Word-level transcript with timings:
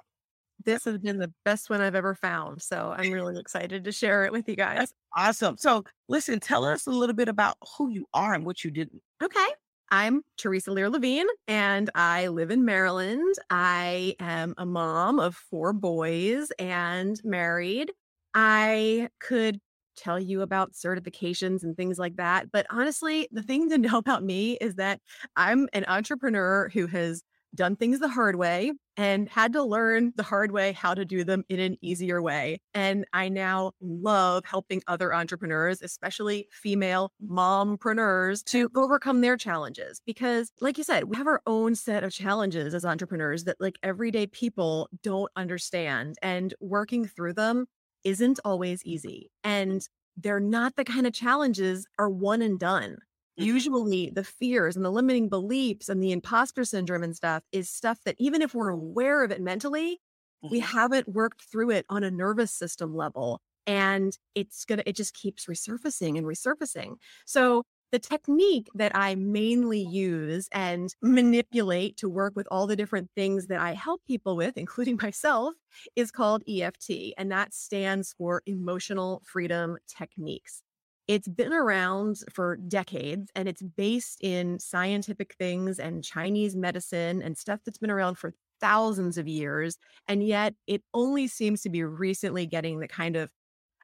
This 0.63 0.85
has 0.85 0.97
been 0.97 1.18
the 1.18 1.34
best 1.44 1.69
one 1.69 1.81
I've 1.81 1.96
ever 1.96 2.16
found. 2.16 2.62
So 2.62 2.94
I'm 2.97 3.12
really 3.12 3.40
excited 3.40 3.84
to 3.84 3.91
share 3.91 4.23
it 4.25 4.31
with 4.31 4.47
you 4.47 4.56
guys. 4.56 4.78
That's 4.79 4.94
awesome. 5.16 5.57
So 5.57 5.84
listen, 6.07 6.40
tell 6.40 6.63
us 6.63 6.88
a 6.88 6.91
little 6.91 7.16
bit 7.16 7.28
about 7.28 7.57
who 7.78 7.90
you 7.90 8.06
are 8.13 8.34
and 8.34 8.45
what 8.45 8.63
you 8.63 8.72
did. 8.72 8.90
Okay. 9.22 9.47
I'm 9.91 10.24
Teresa 10.38 10.72
Lear 10.72 10.90
Levine 10.90 11.28
and 11.47 11.90
I 11.94 12.28
live 12.28 12.50
in 12.51 12.66
Maryland. 12.66 13.35
I 13.50 14.16
am 14.19 14.56
a 14.57 14.66
mom 14.66 15.19
of 15.19 15.35
four 15.35 15.74
boys 15.74 16.51
and 16.57 17.22
married. 17.24 17.91
I 18.34 19.09
could 19.19 19.59
tell 19.95 20.19
you 20.19 20.41
about 20.41 20.73
certifications 20.73 21.63
and 21.63 21.75
things 21.75 21.97
like 21.97 22.17
that. 22.17 22.51
But 22.51 22.66
honestly, 22.69 23.28
the 23.31 23.44
thing 23.44 23.69
to 23.69 23.78
know 23.78 23.97
about 23.97 24.23
me 24.23 24.57
is 24.61 24.75
that 24.75 25.00
I'm 25.35 25.67
an 25.73 25.85
entrepreneur 25.88 26.69
who 26.73 26.88
has 26.88 27.23
done 27.53 27.75
things 27.75 28.00
the 28.00 28.09
hard 28.09 28.35
way 28.35 28.73
and 28.97 29.29
had 29.29 29.53
to 29.53 29.63
learn 29.63 30.11
the 30.17 30.23
hard 30.23 30.51
way 30.51 30.73
how 30.73 30.94
to 30.94 31.06
do 31.06 31.23
them 31.23 31.44
in 31.47 31.59
an 31.59 31.78
easier 31.81 32.22
way. 32.22 32.59
And 32.74 33.06
I 33.13 33.30
now 33.30 33.71
love 33.80 34.44
helping 34.45 34.81
other 34.88 35.13
entrepreneurs, 35.13 35.81
especially 35.81 36.48
female 36.51 37.12
mompreneurs, 37.25 38.44
to 38.45 38.69
overcome 38.75 39.21
their 39.21 39.38
challenges. 39.38 40.01
Because, 40.06 40.51
like 40.59 40.77
you 40.77 40.83
said, 40.83 41.06
we 41.06 41.15
have 41.18 41.27
our 41.27 41.41
own 41.45 41.75
set 41.75 42.03
of 42.03 42.12
challenges 42.12 42.74
as 42.74 42.86
entrepreneurs 42.86 43.45
that, 43.45 43.57
like, 43.59 43.77
everyday 43.83 44.27
people 44.27 44.89
don't 45.01 45.31
understand. 45.36 46.15
And 46.21 46.53
working 46.59 47.06
through 47.06 47.33
them 47.33 47.68
isn't 48.06 48.40
always 48.46 48.86
easy. 48.86 49.30
And 49.44 49.86
they're 50.16 50.40
not 50.40 50.78
the 50.78 50.86
kind 50.86 51.06
of 51.06 51.12
challenges 51.12 51.86
are 52.00 52.10
one 52.10 52.42
and 52.42 52.57
done. 52.57 52.92
Mm-hmm. 53.38 53.44
Usually, 53.44 54.12
the 54.16 54.24
fears 54.24 54.78
and 54.78 54.86
the 54.86 54.92
limiting 54.92 55.28
beliefs 55.28 55.90
and 55.90 56.02
the 56.02 56.13
imposter 56.13 56.63
syndrome 56.63 57.04
and 57.04 57.16
stuff 57.16 57.44
is 57.52 57.69
stuff 57.69 58.00
that 58.06 58.16
even 58.18 58.42
if 58.42 58.56
we're 58.56 58.69
aware 58.69 59.25
of 59.25 59.31
it 59.31 59.42
mentally, 59.42 60.00
we 60.42 60.62
mm-hmm. 60.62 60.78
haven't 60.78 61.10
worked 61.10 61.42
through 61.52 61.72
it 61.72 61.86
on 61.90 62.04
a 62.04 62.12
nervous 62.12 62.54
system 62.54 62.96
level. 62.96 63.42
And 63.68 64.18
it's 64.36 64.63
gonna, 64.63 64.84
it 64.86 64.96
just 64.96 65.13
keeps 65.16 65.48
resurfacing 65.48 66.18
and 66.18 66.25
resurfacing. 66.25 66.96
So 67.25 67.63
the 67.92 68.00
technique 68.00 68.68
that 68.76 68.96
I 68.96 69.16
mainly 69.16 69.80
use 69.80 70.50
and 70.52 70.94
manipulate 71.02 71.98
to 71.98 72.10
work 72.10 72.34
with 72.36 72.48
all 72.52 72.68
the 72.68 72.76
different 72.76 73.10
things 73.16 73.48
that 73.48 73.60
I 73.60 73.74
help 73.74 74.02
people 74.06 74.36
with, 74.36 74.58
including 74.58 74.98
myself, 75.02 75.54
is 75.96 76.12
called 76.12 76.44
EFT. 76.48 77.14
And 77.18 77.32
that 77.32 77.54
stands 77.54 78.14
for 78.18 78.42
Emotional 78.46 79.22
Freedom 79.26 79.78
Techniques. 79.88 80.62
It's 81.08 81.28
been 81.28 81.54
around 81.54 82.18
for 82.34 82.58
decades 82.58 83.30
and 83.36 83.48
it's 83.48 83.62
based 83.62 84.18
in 84.22 84.60
scientific 84.60 85.36
things 85.38 85.78
and 85.78 86.04
Chinese 86.04 86.56
medicine 86.56 87.22
and 87.22 87.38
stuff 87.38 87.60
that's 87.64 87.78
been 87.78 87.92
around 87.92 88.18
for 88.18 88.34
thousands 88.60 89.18
of 89.18 89.28
years. 89.28 89.78
And 90.08 90.26
yet 90.26 90.56
it 90.66 90.82
only 90.94 91.28
seems 91.28 91.62
to 91.62 91.70
be 91.70 91.84
recently 91.84 92.48
getting 92.48 92.80
the 92.80 92.88
kind 92.88 93.16
of 93.16 93.30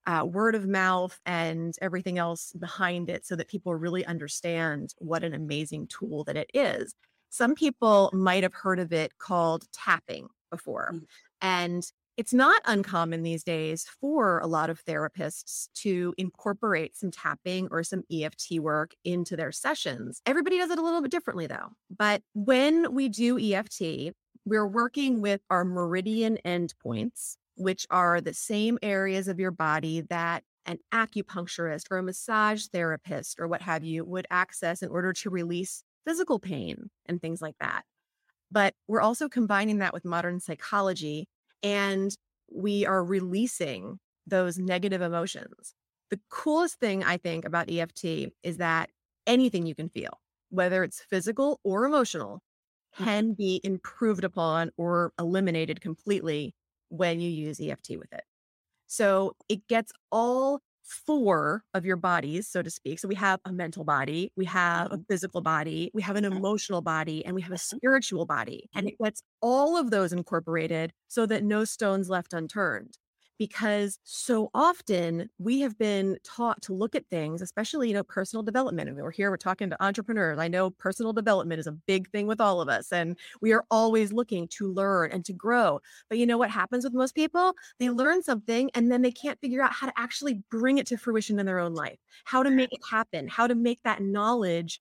uh, 0.08 0.26
word 0.26 0.56
of 0.56 0.68
mouth 0.68 1.20
and 1.26 1.76
everything 1.82 2.18
else 2.18 2.54
behind 2.54 3.10
it 3.10 3.26
so 3.26 3.36
that 3.36 3.48
people 3.48 3.76
really 3.76 4.06
understand 4.06 4.94
what 4.98 5.24
an 5.24 5.34
amazing 5.34 5.88
tool 5.88 6.24
that 6.24 6.38
it 6.38 6.50
is. 6.54 6.96
Some 7.30 7.56
people 7.56 8.10
might 8.14 8.44
have 8.44 8.54
heard 8.54 8.80
of 8.80 8.92
it 8.92 9.18
called 9.18 9.66
tapping 9.72 10.28
before. 10.50 10.92
Mm-hmm. 10.94 11.06
And 11.42 11.84
it's 12.18 12.34
not 12.34 12.62
uncommon 12.66 13.24
these 13.24 13.44
days 13.44 13.88
for 14.00 14.40
a 14.40 14.48
lot 14.48 14.70
of 14.70 14.84
therapists 14.84 15.70
to 15.76 16.14
incorporate 16.18 16.96
some 16.96 17.10
tapping 17.10 17.68
or 17.72 17.84
some 17.84 18.04
EFT 18.12 18.60
work 18.60 18.92
into 19.06 19.36
their 19.36 19.52
sessions. 19.52 20.22
Everybody 20.26 20.58
does 20.58 20.70
it 20.70 20.78
a 20.78 20.84
little 20.84 21.02
bit 21.02 21.10
differently, 21.10 21.48
though. 21.48 21.70
But 21.90 22.22
when 22.34 22.94
we 22.94 23.08
do 23.08 23.40
EFT, 23.40 24.14
we're 24.46 24.68
working 24.68 25.22
with 25.22 25.42
our 25.50 25.64
meridian 25.64 26.38
endpoints, 26.46 27.38
which 27.62 27.86
are 27.90 28.22
the 28.22 28.34
same 28.34 28.78
areas 28.82 29.28
of 29.28 29.40
your 29.40 29.52
body 29.52 30.02
that 30.10 30.44
an 30.66 30.78
acupuncturist 30.94 31.86
or 31.90 31.98
a 31.98 32.04
massage 32.04 32.66
therapist 32.68 33.40
or 33.40 33.48
what 33.48 33.62
have 33.62 33.84
you 33.84 34.06
would 34.06 34.28
access 34.30 34.82
in 34.82 34.90
order 34.90 35.12
to 35.14 35.30
release 35.30 35.84
physical 36.06 36.40
pain 36.40 36.90
and 37.06 37.22
things 37.22 37.42
like 37.42 37.56
that. 37.60 37.84
But 38.52 38.74
we're 38.88 39.02
also 39.02 39.30
combining 39.30 39.80
that 39.80 39.94
with 39.94 40.06
modern 40.06 40.40
psychology 40.40 41.28
and 41.64 42.16
we 42.52 42.86
are 42.86 43.04
releasing 43.04 44.00
those 44.28 44.58
negative 44.58 45.02
emotions. 45.02 45.74
The 46.10 46.20
coolest 46.30 46.80
thing 46.80 47.04
I 47.04 47.18
think 47.18 47.46
about 47.46 47.72
EFT 47.72 48.06
is 48.44 48.58
that 48.58 48.90
anything 49.26 49.66
you 49.66 49.76
can 49.76 49.90
feel, 49.90 50.20
whether 50.50 50.84
it's 50.84 51.02
physical 51.02 51.60
or 51.64 51.86
emotional, 51.86 52.42
mm. 53.00 53.06
can 53.06 53.34
be 53.34 53.62
improved 53.64 54.24
upon 54.24 54.72
or 54.78 55.14
eliminated 55.18 55.80
completely 55.82 56.54
when 56.92 57.20
you 57.20 57.30
use 57.30 57.60
EFT 57.60 57.92
with 57.98 58.12
it. 58.14 58.24
So 58.88 59.36
it 59.48 59.68
gets 59.68 59.92
all 60.12 60.60
four 60.84 61.64
of 61.74 61.86
your 61.86 61.96
bodies, 61.96 62.48
so 62.48 62.62
to 62.62 62.70
speak. 62.70 63.00
So 63.00 63.08
we 63.08 63.16
have 63.16 63.40
a 63.46 63.54
mental 63.54 63.86
body, 63.86 64.32
we 64.36 64.46
have 64.46 64.88
a 64.88 64.96
mm-hmm. 64.96 65.04
physical 65.08 65.42
body, 65.42 65.90
we 65.94 66.02
have 66.02 66.18
an 66.18 66.26
emotional 66.26 66.82
body, 66.82 67.26
and 67.26 67.34
we 67.34 67.42
have 67.42 67.52
a 67.52 67.56
mm-hmm. 67.56 67.78
spiritual 67.78 68.26
body. 68.26 68.70
And 68.76 68.90
it 68.90 68.96
gets 69.02 69.24
all 69.42 69.78
of 69.78 69.92
those 69.92 70.12
incorporated 70.12 70.92
so 71.08 71.26
that 71.28 71.44
no 71.44 71.64
stones 71.64 72.10
left 72.10 72.34
unturned 72.34 72.98
because 73.42 73.98
so 74.04 74.52
often 74.54 75.28
we 75.40 75.62
have 75.62 75.76
been 75.80 76.16
taught 76.24 76.62
to 76.62 76.76
look 76.76 76.94
at 76.94 77.08
things, 77.10 77.42
especially, 77.42 77.88
you 77.88 77.94
know, 77.96 78.04
personal 78.04 78.44
development. 78.44 78.88
And 78.88 78.96
we're 78.96 79.10
here, 79.10 79.32
we're 79.32 79.38
talking 79.38 79.68
to 79.72 79.84
entrepreneurs. 79.84 80.38
I 80.38 80.48
know 80.48 80.70
personal 80.70 81.12
development 81.12 81.60
is 81.60 81.66
a 81.66 81.72
big 81.72 82.08
thing 82.12 82.28
with 82.28 82.40
all 82.40 82.62
of 82.62 82.70
us, 82.70 82.92
and 82.92 83.18
we 83.42 83.52
are 83.52 83.66
always 83.72 84.14
looking 84.14 84.48
to 84.50 84.72
learn 84.72 85.12
and 85.12 85.26
to 85.26 85.34
grow. 85.34 85.80
But 86.08 86.20
you 86.20 86.28
know 86.28 86.38
what 86.38 86.52
happens 86.52 86.84
with 86.84 86.94
most 86.94 87.16
people? 87.16 87.56
They 87.80 87.90
learn 87.90 88.22
something 88.22 88.70
and 88.76 88.92
then 88.92 89.02
they 89.02 89.12
can't 89.12 89.42
figure 89.42 89.64
out 89.64 89.74
how 89.74 89.88
to 89.88 89.94
actually 89.98 90.44
bring 90.52 90.78
it 90.78 90.86
to 90.88 90.98
fruition 90.98 91.40
in 91.40 91.48
their 91.48 91.58
own 91.58 91.74
life, 91.74 91.98
how 92.26 92.44
to 92.44 92.52
make 92.52 92.72
it 92.72 92.82
happen, 92.92 93.28
how 93.28 93.48
to 93.48 93.56
make 93.56 93.82
that 93.82 94.04
knowledge 94.04 94.80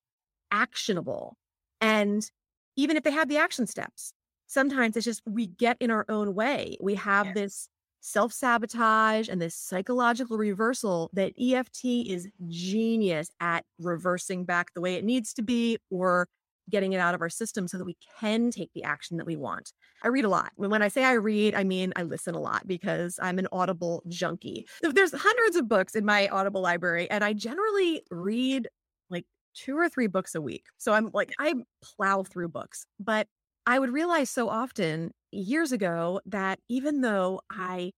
actionable. 0.51 1.39
And 1.81 2.31
even 2.77 2.99
if 2.99 3.05
they 3.05 3.13
have 3.13 3.31
the 3.31 3.39
action 3.39 3.67
steps, 3.67 4.13
sometimes 4.49 4.99
it's 4.99 5.07
just 5.07 5.23
we 5.27 5.47
get 5.47 5.79
in 5.81 5.91
our 5.91 6.05
own 6.11 6.35
way. 6.35 6.77
We 6.79 6.97
have 6.97 7.25
yes. 7.29 7.35
this 7.35 7.69
self 8.01 8.33
sabotage 8.33 9.29
and 9.29 9.41
this 9.41 9.55
psychological 9.55 10.39
reversal 10.39 11.11
that 11.13 11.33
EFT 11.41 11.85
is 11.85 12.29
genius 12.49 13.31
at 13.41 13.65
reversing 13.79 14.45
back 14.45 14.73
the 14.75 14.81
way 14.81 14.95
it 14.95 15.05
needs 15.05 15.33
to 15.35 15.43
be 15.43 15.79
or 15.91 16.29
getting 16.71 16.93
it 16.93 16.99
out 16.99 17.15
of 17.15 17.21
our 17.21 17.29
system 17.29 17.67
so 17.69 17.77
that 17.77 17.85
we 17.85 17.97
can 18.21 18.51
take 18.51 18.71
the 18.75 18.85
action 18.85 19.17
that 19.17 19.27
we 19.27 19.37
want. 19.37 19.73
I 20.03 20.09
read 20.09 20.25
a 20.25 20.29
lot. 20.29 20.53
When 20.57 20.83
I 20.83 20.89
say 20.89 21.05
I 21.05 21.15
read, 21.15 21.55
I 21.55 21.65
mean 21.65 21.93
I 21.97 22.05
listen 22.05 22.35
a 22.35 22.41
lot 22.41 22.67
because 22.67 23.19
I'm 23.21 23.39
an 23.39 23.49
Audible 23.53 24.03
junkie. 24.09 24.67
There's 24.83 25.13
hundreds 25.13 25.57
of 25.57 25.69
books 25.69 25.95
in 25.95 26.05
my 26.05 26.29
Audible 26.29 26.63
library, 26.63 27.11
and 27.11 27.23
I 27.25 27.33
generally 27.33 28.03
read 28.11 28.69
like 29.11 29.27
two 29.55 29.77
or 29.77 29.89
three 29.89 30.07
books 30.07 30.35
a 30.35 30.41
week. 30.41 30.65
So 30.79 30.93
I'm 30.93 31.11
like, 31.13 31.33
I 31.39 31.55
plow 31.83 32.23
through 32.23 32.49
books, 32.49 32.87
but 32.99 33.27
I 33.67 33.79
would 33.79 33.91
realize 33.93 34.31
so 34.31 34.49
often 34.49 35.13
years 35.33 35.73
ago 35.73 36.21
that 36.27 36.59
even 36.69 37.01
though 37.01 37.41
I 37.51 37.93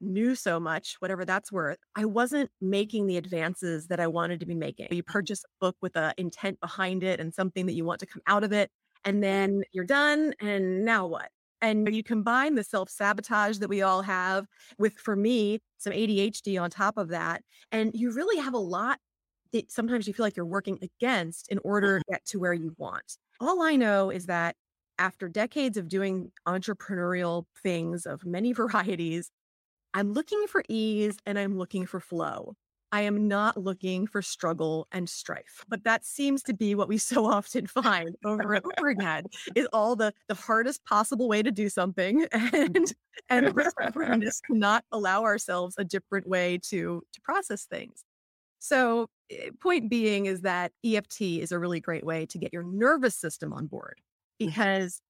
knew 0.00 0.34
so 0.34 0.60
much, 0.60 0.96
whatever 0.98 1.24
that's 1.24 1.50
worth, 1.50 1.78
I 1.94 2.04
wasn't 2.04 2.50
making 2.60 3.06
the 3.06 3.16
advances 3.16 3.86
that 3.88 4.00
I 4.00 4.06
wanted 4.06 4.40
to 4.40 4.46
be 4.46 4.54
making. 4.54 4.88
You 4.90 5.02
purchase 5.02 5.44
a 5.44 5.64
book 5.64 5.76
with 5.80 5.96
an 5.96 6.12
intent 6.18 6.60
behind 6.60 7.02
it 7.02 7.20
and 7.20 7.34
something 7.34 7.66
that 7.66 7.74
you 7.74 7.84
want 7.84 8.00
to 8.00 8.06
come 8.06 8.22
out 8.26 8.44
of 8.44 8.52
it, 8.52 8.70
and 9.04 9.22
then 9.22 9.62
you're 9.72 9.84
done. 9.84 10.34
And 10.40 10.84
now 10.84 11.06
what? 11.06 11.30
And 11.62 11.92
you 11.94 12.02
combine 12.02 12.54
the 12.54 12.64
self 12.64 12.90
sabotage 12.90 13.58
that 13.58 13.68
we 13.68 13.82
all 13.82 14.02
have 14.02 14.46
with, 14.78 14.94
for 14.94 15.16
me, 15.16 15.60
some 15.78 15.92
ADHD 15.92 16.60
on 16.60 16.70
top 16.70 16.98
of 16.98 17.08
that. 17.08 17.42
And 17.72 17.90
you 17.94 18.12
really 18.12 18.40
have 18.40 18.54
a 18.54 18.58
lot 18.58 18.98
that 19.52 19.70
sometimes 19.72 20.06
you 20.06 20.12
feel 20.12 20.26
like 20.26 20.36
you're 20.36 20.44
working 20.44 20.78
against 20.82 21.48
in 21.48 21.58
order 21.64 21.98
mm-hmm. 21.98 22.12
to 22.12 22.12
get 22.12 22.26
to 22.26 22.38
where 22.38 22.52
you 22.52 22.74
want. 22.76 23.16
All 23.40 23.62
I 23.62 23.76
know 23.76 24.10
is 24.10 24.26
that 24.26 24.56
after 24.98 25.28
decades 25.28 25.76
of 25.76 25.88
doing 25.88 26.32
entrepreneurial 26.46 27.44
things 27.62 28.06
of 28.06 28.24
many 28.24 28.52
varieties, 28.54 29.30
I'm 29.94 30.12
looking 30.12 30.46
for 30.48 30.62
ease 30.68 31.16
and 31.26 31.38
I'm 31.38 31.56
looking 31.58 31.86
for 31.86 32.00
flow. 32.00 32.54
I 32.92 33.02
am 33.02 33.26
not 33.26 33.56
looking 33.56 34.06
for 34.06 34.22
struggle 34.22 34.86
and 34.92 35.08
strife. 35.08 35.64
But 35.68 35.84
that 35.84 36.04
seems 36.04 36.42
to 36.44 36.54
be 36.54 36.74
what 36.74 36.88
we 36.88 36.98
so 37.12 37.26
often 37.26 37.66
find 37.66 38.16
over 38.24 38.54
and 38.54 38.64
over 38.64 38.88
again 38.88 39.24
is 39.54 39.66
all 39.72 39.96
the 39.96 40.12
the 40.28 40.34
hardest 40.34 40.84
possible 40.84 41.28
way 41.28 41.42
to 41.42 41.50
do 41.50 41.68
something 41.68 42.26
and 42.32 42.92
and 43.28 43.52
we 43.54 43.64
just 44.20 44.44
cannot 44.44 44.84
allow 44.92 45.24
ourselves 45.24 45.74
a 45.78 45.84
different 45.84 46.28
way 46.28 46.58
to 46.70 47.02
to 47.12 47.20
process 47.22 47.64
things. 47.64 48.04
So 48.58 49.08
eh, 49.30 49.50
point 49.60 49.90
being 49.90 50.26
is 50.26 50.42
that 50.42 50.72
EFT 50.84 51.22
is 51.22 51.52
a 51.52 51.58
really 51.58 51.80
great 51.80 52.04
way 52.04 52.26
to 52.26 52.38
get 52.38 52.52
your 52.52 52.64
nervous 52.64 53.16
system 53.16 53.52
on 53.52 53.66
board. 53.66 54.00
Because 54.38 55.00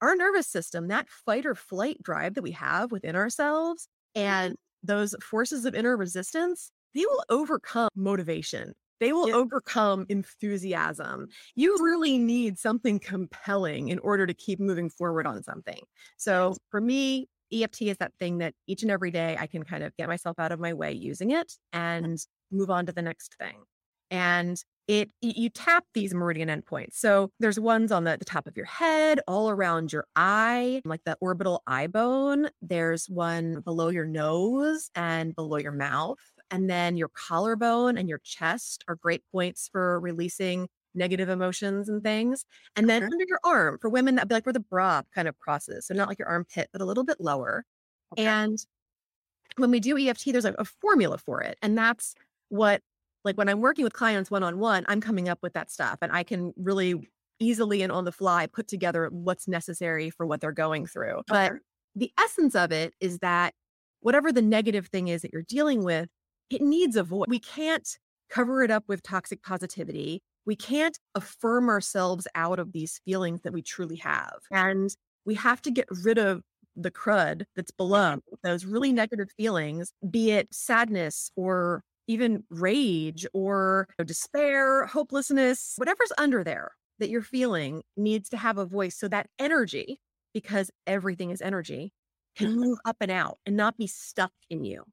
our 0.00 0.14
nervous 0.14 0.46
system, 0.46 0.88
that 0.88 1.08
fight 1.08 1.46
or 1.46 1.54
flight 1.54 2.02
drive 2.02 2.34
that 2.34 2.42
we 2.42 2.52
have 2.52 2.92
within 2.92 3.16
ourselves, 3.16 3.88
and 4.14 4.52
mm-hmm. 4.52 4.86
those 4.86 5.14
forces 5.22 5.64
of 5.64 5.74
inner 5.74 5.96
resistance, 5.96 6.70
they 6.94 7.00
will 7.00 7.24
overcome 7.28 7.90
motivation. 7.94 8.74
They 9.00 9.12
will 9.12 9.32
overcome 9.34 10.06
enthusiasm. 10.08 11.28
You 11.54 11.76
really 11.80 12.18
need 12.18 12.58
something 12.58 12.98
compelling 12.98 13.88
in 13.88 14.00
order 14.00 14.26
to 14.26 14.34
keep 14.34 14.58
moving 14.58 14.90
forward 14.90 15.26
on 15.26 15.42
something. 15.44 15.80
So 16.16 16.56
for 16.70 16.80
me, 16.80 17.28
EFT 17.52 17.82
is 17.82 17.96
that 17.98 18.12
thing 18.18 18.38
that 18.38 18.54
each 18.66 18.82
and 18.82 18.90
every 18.90 19.10
day 19.10 19.36
I 19.38 19.46
can 19.46 19.62
kind 19.62 19.84
of 19.84 19.96
get 19.96 20.08
myself 20.08 20.38
out 20.38 20.52
of 20.52 20.58
my 20.58 20.74
way 20.74 20.92
using 20.92 21.30
it 21.30 21.52
and 21.72 22.18
move 22.50 22.70
on 22.70 22.86
to 22.86 22.92
the 22.92 23.02
next 23.02 23.36
thing. 23.38 23.56
And 24.10 24.62
it 24.88 25.10
you 25.20 25.50
tap 25.50 25.84
these 25.92 26.14
meridian 26.14 26.48
endpoints. 26.48 26.94
So 26.94 27.30
there's 27.38 27.60
ones 27.60 27.92
on 27.92 28.04
the, 28.04 28.16
the 28.16 28.24
top 28.24 28.46
of 28.46 28.56
your 28.56 28.66
head, 28.66 29.20
all 29.28 29.50
around 29.50 29.92
your 29.92 30.06
eye, 30.16 30.80
like 30.84 31.04
the 31.04 31.16
orbital 31.20 31.62
eye 31.66 31.88
bone. 31.88 32.48
There's 32.62 33.06
one 33.08 33.60
below 33.60 33.90
your 33.90 34.06
nose 34.06 34.90
and 34.94 35.34
below 35.34 35.58
your 35.58 35.72
mouth. 35.72 36.18
And 36.50 36.70
then 36.70 36.96
your 36.96 37.08
collarbone 37.08 37.98
and 37.98 38.08
your 38.08 38.20
chest 38.24 38.82
are 38.88 38.96
great 38.96 39.22
points 39.30 39.68
for 39.70 40.00
releasing 40.00 40.68
negative 40.94 41.28
emotions 41.28 41.90
and 41.90 42.02
things. 42.02 42.46
And 42.74 42.88
then 42.88 43.02
okay. 43.02 43.10
under 43.12 43.24
your 43.28 43.40
arm, 43.44 43.78
for 43.78 43.90
women, 43.90 44.14
that'd 44.14 44.28
be 44.28 44.34
like 44.34 44.46
where 44.46 44.54
the 44.54 44.60
bra 44.60 45.02
kind 45.14 45.28
of 45.28 45.38
crosses. 45.38 45.86
So 45.86 45.94
not 45.94 46.08
like 46.08 46.18
your 46.18 46.28
armpit, 46.28 46.70
but 46.72 46.80
a 46.80 46.86
little 46.86 47.04
bit 47.04 47.20
lower. 47.20 47.66
Okay. 48.14 48.24
And 48.24 48.58
when 49.56 49.70
we 49.70 49.80
do 49.80 49.98
EFT, 49.98 50.32
there's 50.32 50.46
a, 50.46 50.54
a 50.58 50.64
formula 50.64 51.18
for 51.18 51.42
it. 51.42 51.58
And 51.60 51.76
that's 51.76 52.14
what 52.48 52.80
like 53.24 53.36
when 53.36 53.48
I'm 53.48 53.60
working 53.60 53.84
with 53.84 53.92
clients 53.92 54.30
one 54.30 54.42
on 54.42 54.58
one, 54.58 54.84
I'm 54.88 55.00
coming 55.00 55.28
up 55.28 55.38
with 55.42 55.52
that 55.54 55.70
stuff 55.70 55.98
and 56.02 56.12
I 56.12 56.22
can 56.22 56.52
really 56.56 57.08
easily 57.40 57.82
and 57.82 57.92
on 57.92 58.04
the 58.04 58.12
fly 58.12 58.46
put 58.46 58.68
together 58.68 59.08
what's 59.12 59.46
necessary 59.48 60.10
for 60.10 60.26
what 60.26 60.40
they're 60.40 60.52
going 60.52 60.86
through. 60.86 61.22
But 61.26 61.52
the 61.94 62.12
essence 62.18 62.54
of 62.54 62.72
it 62.72 62.94
is 63.00 63.18
that 63.18 63.54
whatever 64.00 64.32
the 64.32 64.42
negative 64.42 64.86
thing 64.86 65.08
is 65.08 65.22
that 65.22 65.32
you're 65.32 65.42
dealing 65.42 65.84
with, 65.84 66.08
it 66.50 66.62
needs 66.62 66.96
a 66.96 67.02
voice. 67.02 67.26
We 67.28 67.40
can't 67.40 67.88
cover 68.30 68.62
it 68.62 68.70
up 68.70 68.84
with 68.88 69.02
toxic 69.02 69.42
positivity. 69.42 70.22
We 70.46 70.56
can't 70.56 70.98
affirm 71.14 71.68
ourselves 71.68 72.26
out 72.34 72.58
of 72.58 72.72
these 72.72 73.00
feelings 73.04 73.42
that 73.42 73.52
we 73.52 73.62
truly 73.62 73.96
have. 73.96 74.38
And 74.50 74.94
we 75.24 75.34
have 75.34 75.60
to 75.62 75.70
get 75.70 75.86
rid 75.90 76.18
of 76.18 76.42
the 76.76 76.90
crud 76.90 77.44
that's 77.56 77.70
below 77.70 78.18
those 78.42 78.64
really 78.64 78.92
negative 78.92 79.28
feelings, 79.36 79.92
be 80.10 80.30
it 80.30 80.48
sadness 80.52 81.30
or 81.36 81.82
even 82.08 82.42
rage 82.50 83.24
or 83.32 83.86
despair, 84.04 84.86
hopelessness, 84.86 85.74
whatever's 85.76 86.12
under 86.18 86.42
there 86.42 86.72
that 86.98 87.10
you're 87.10 87.22
feeling 87.22 87.82
needs 87.96 88.28
to 88.30 88.36
have 88.36 88.58
a 88.58 88.66
voice. 88.66 88.96
So 88.98 89.06
that 89.08 89.28
energy, 89.38 90.00
because 90.34 90.70
everything 90.86 91.30
is 91.30 91.40
energy, 91.40 91.92
can 92.36 92.48
Mm-hmm. 92.48 92.60
move 92.60 92.78
up 92.84 92.96
and 93.00 93.10
out 93.10 93.38
and 93.46 93.56
not 93.56 93.76
be 93.76 93.86
stuck 93.86 94.32
in 94.50 94.64
you. 94.64 94.84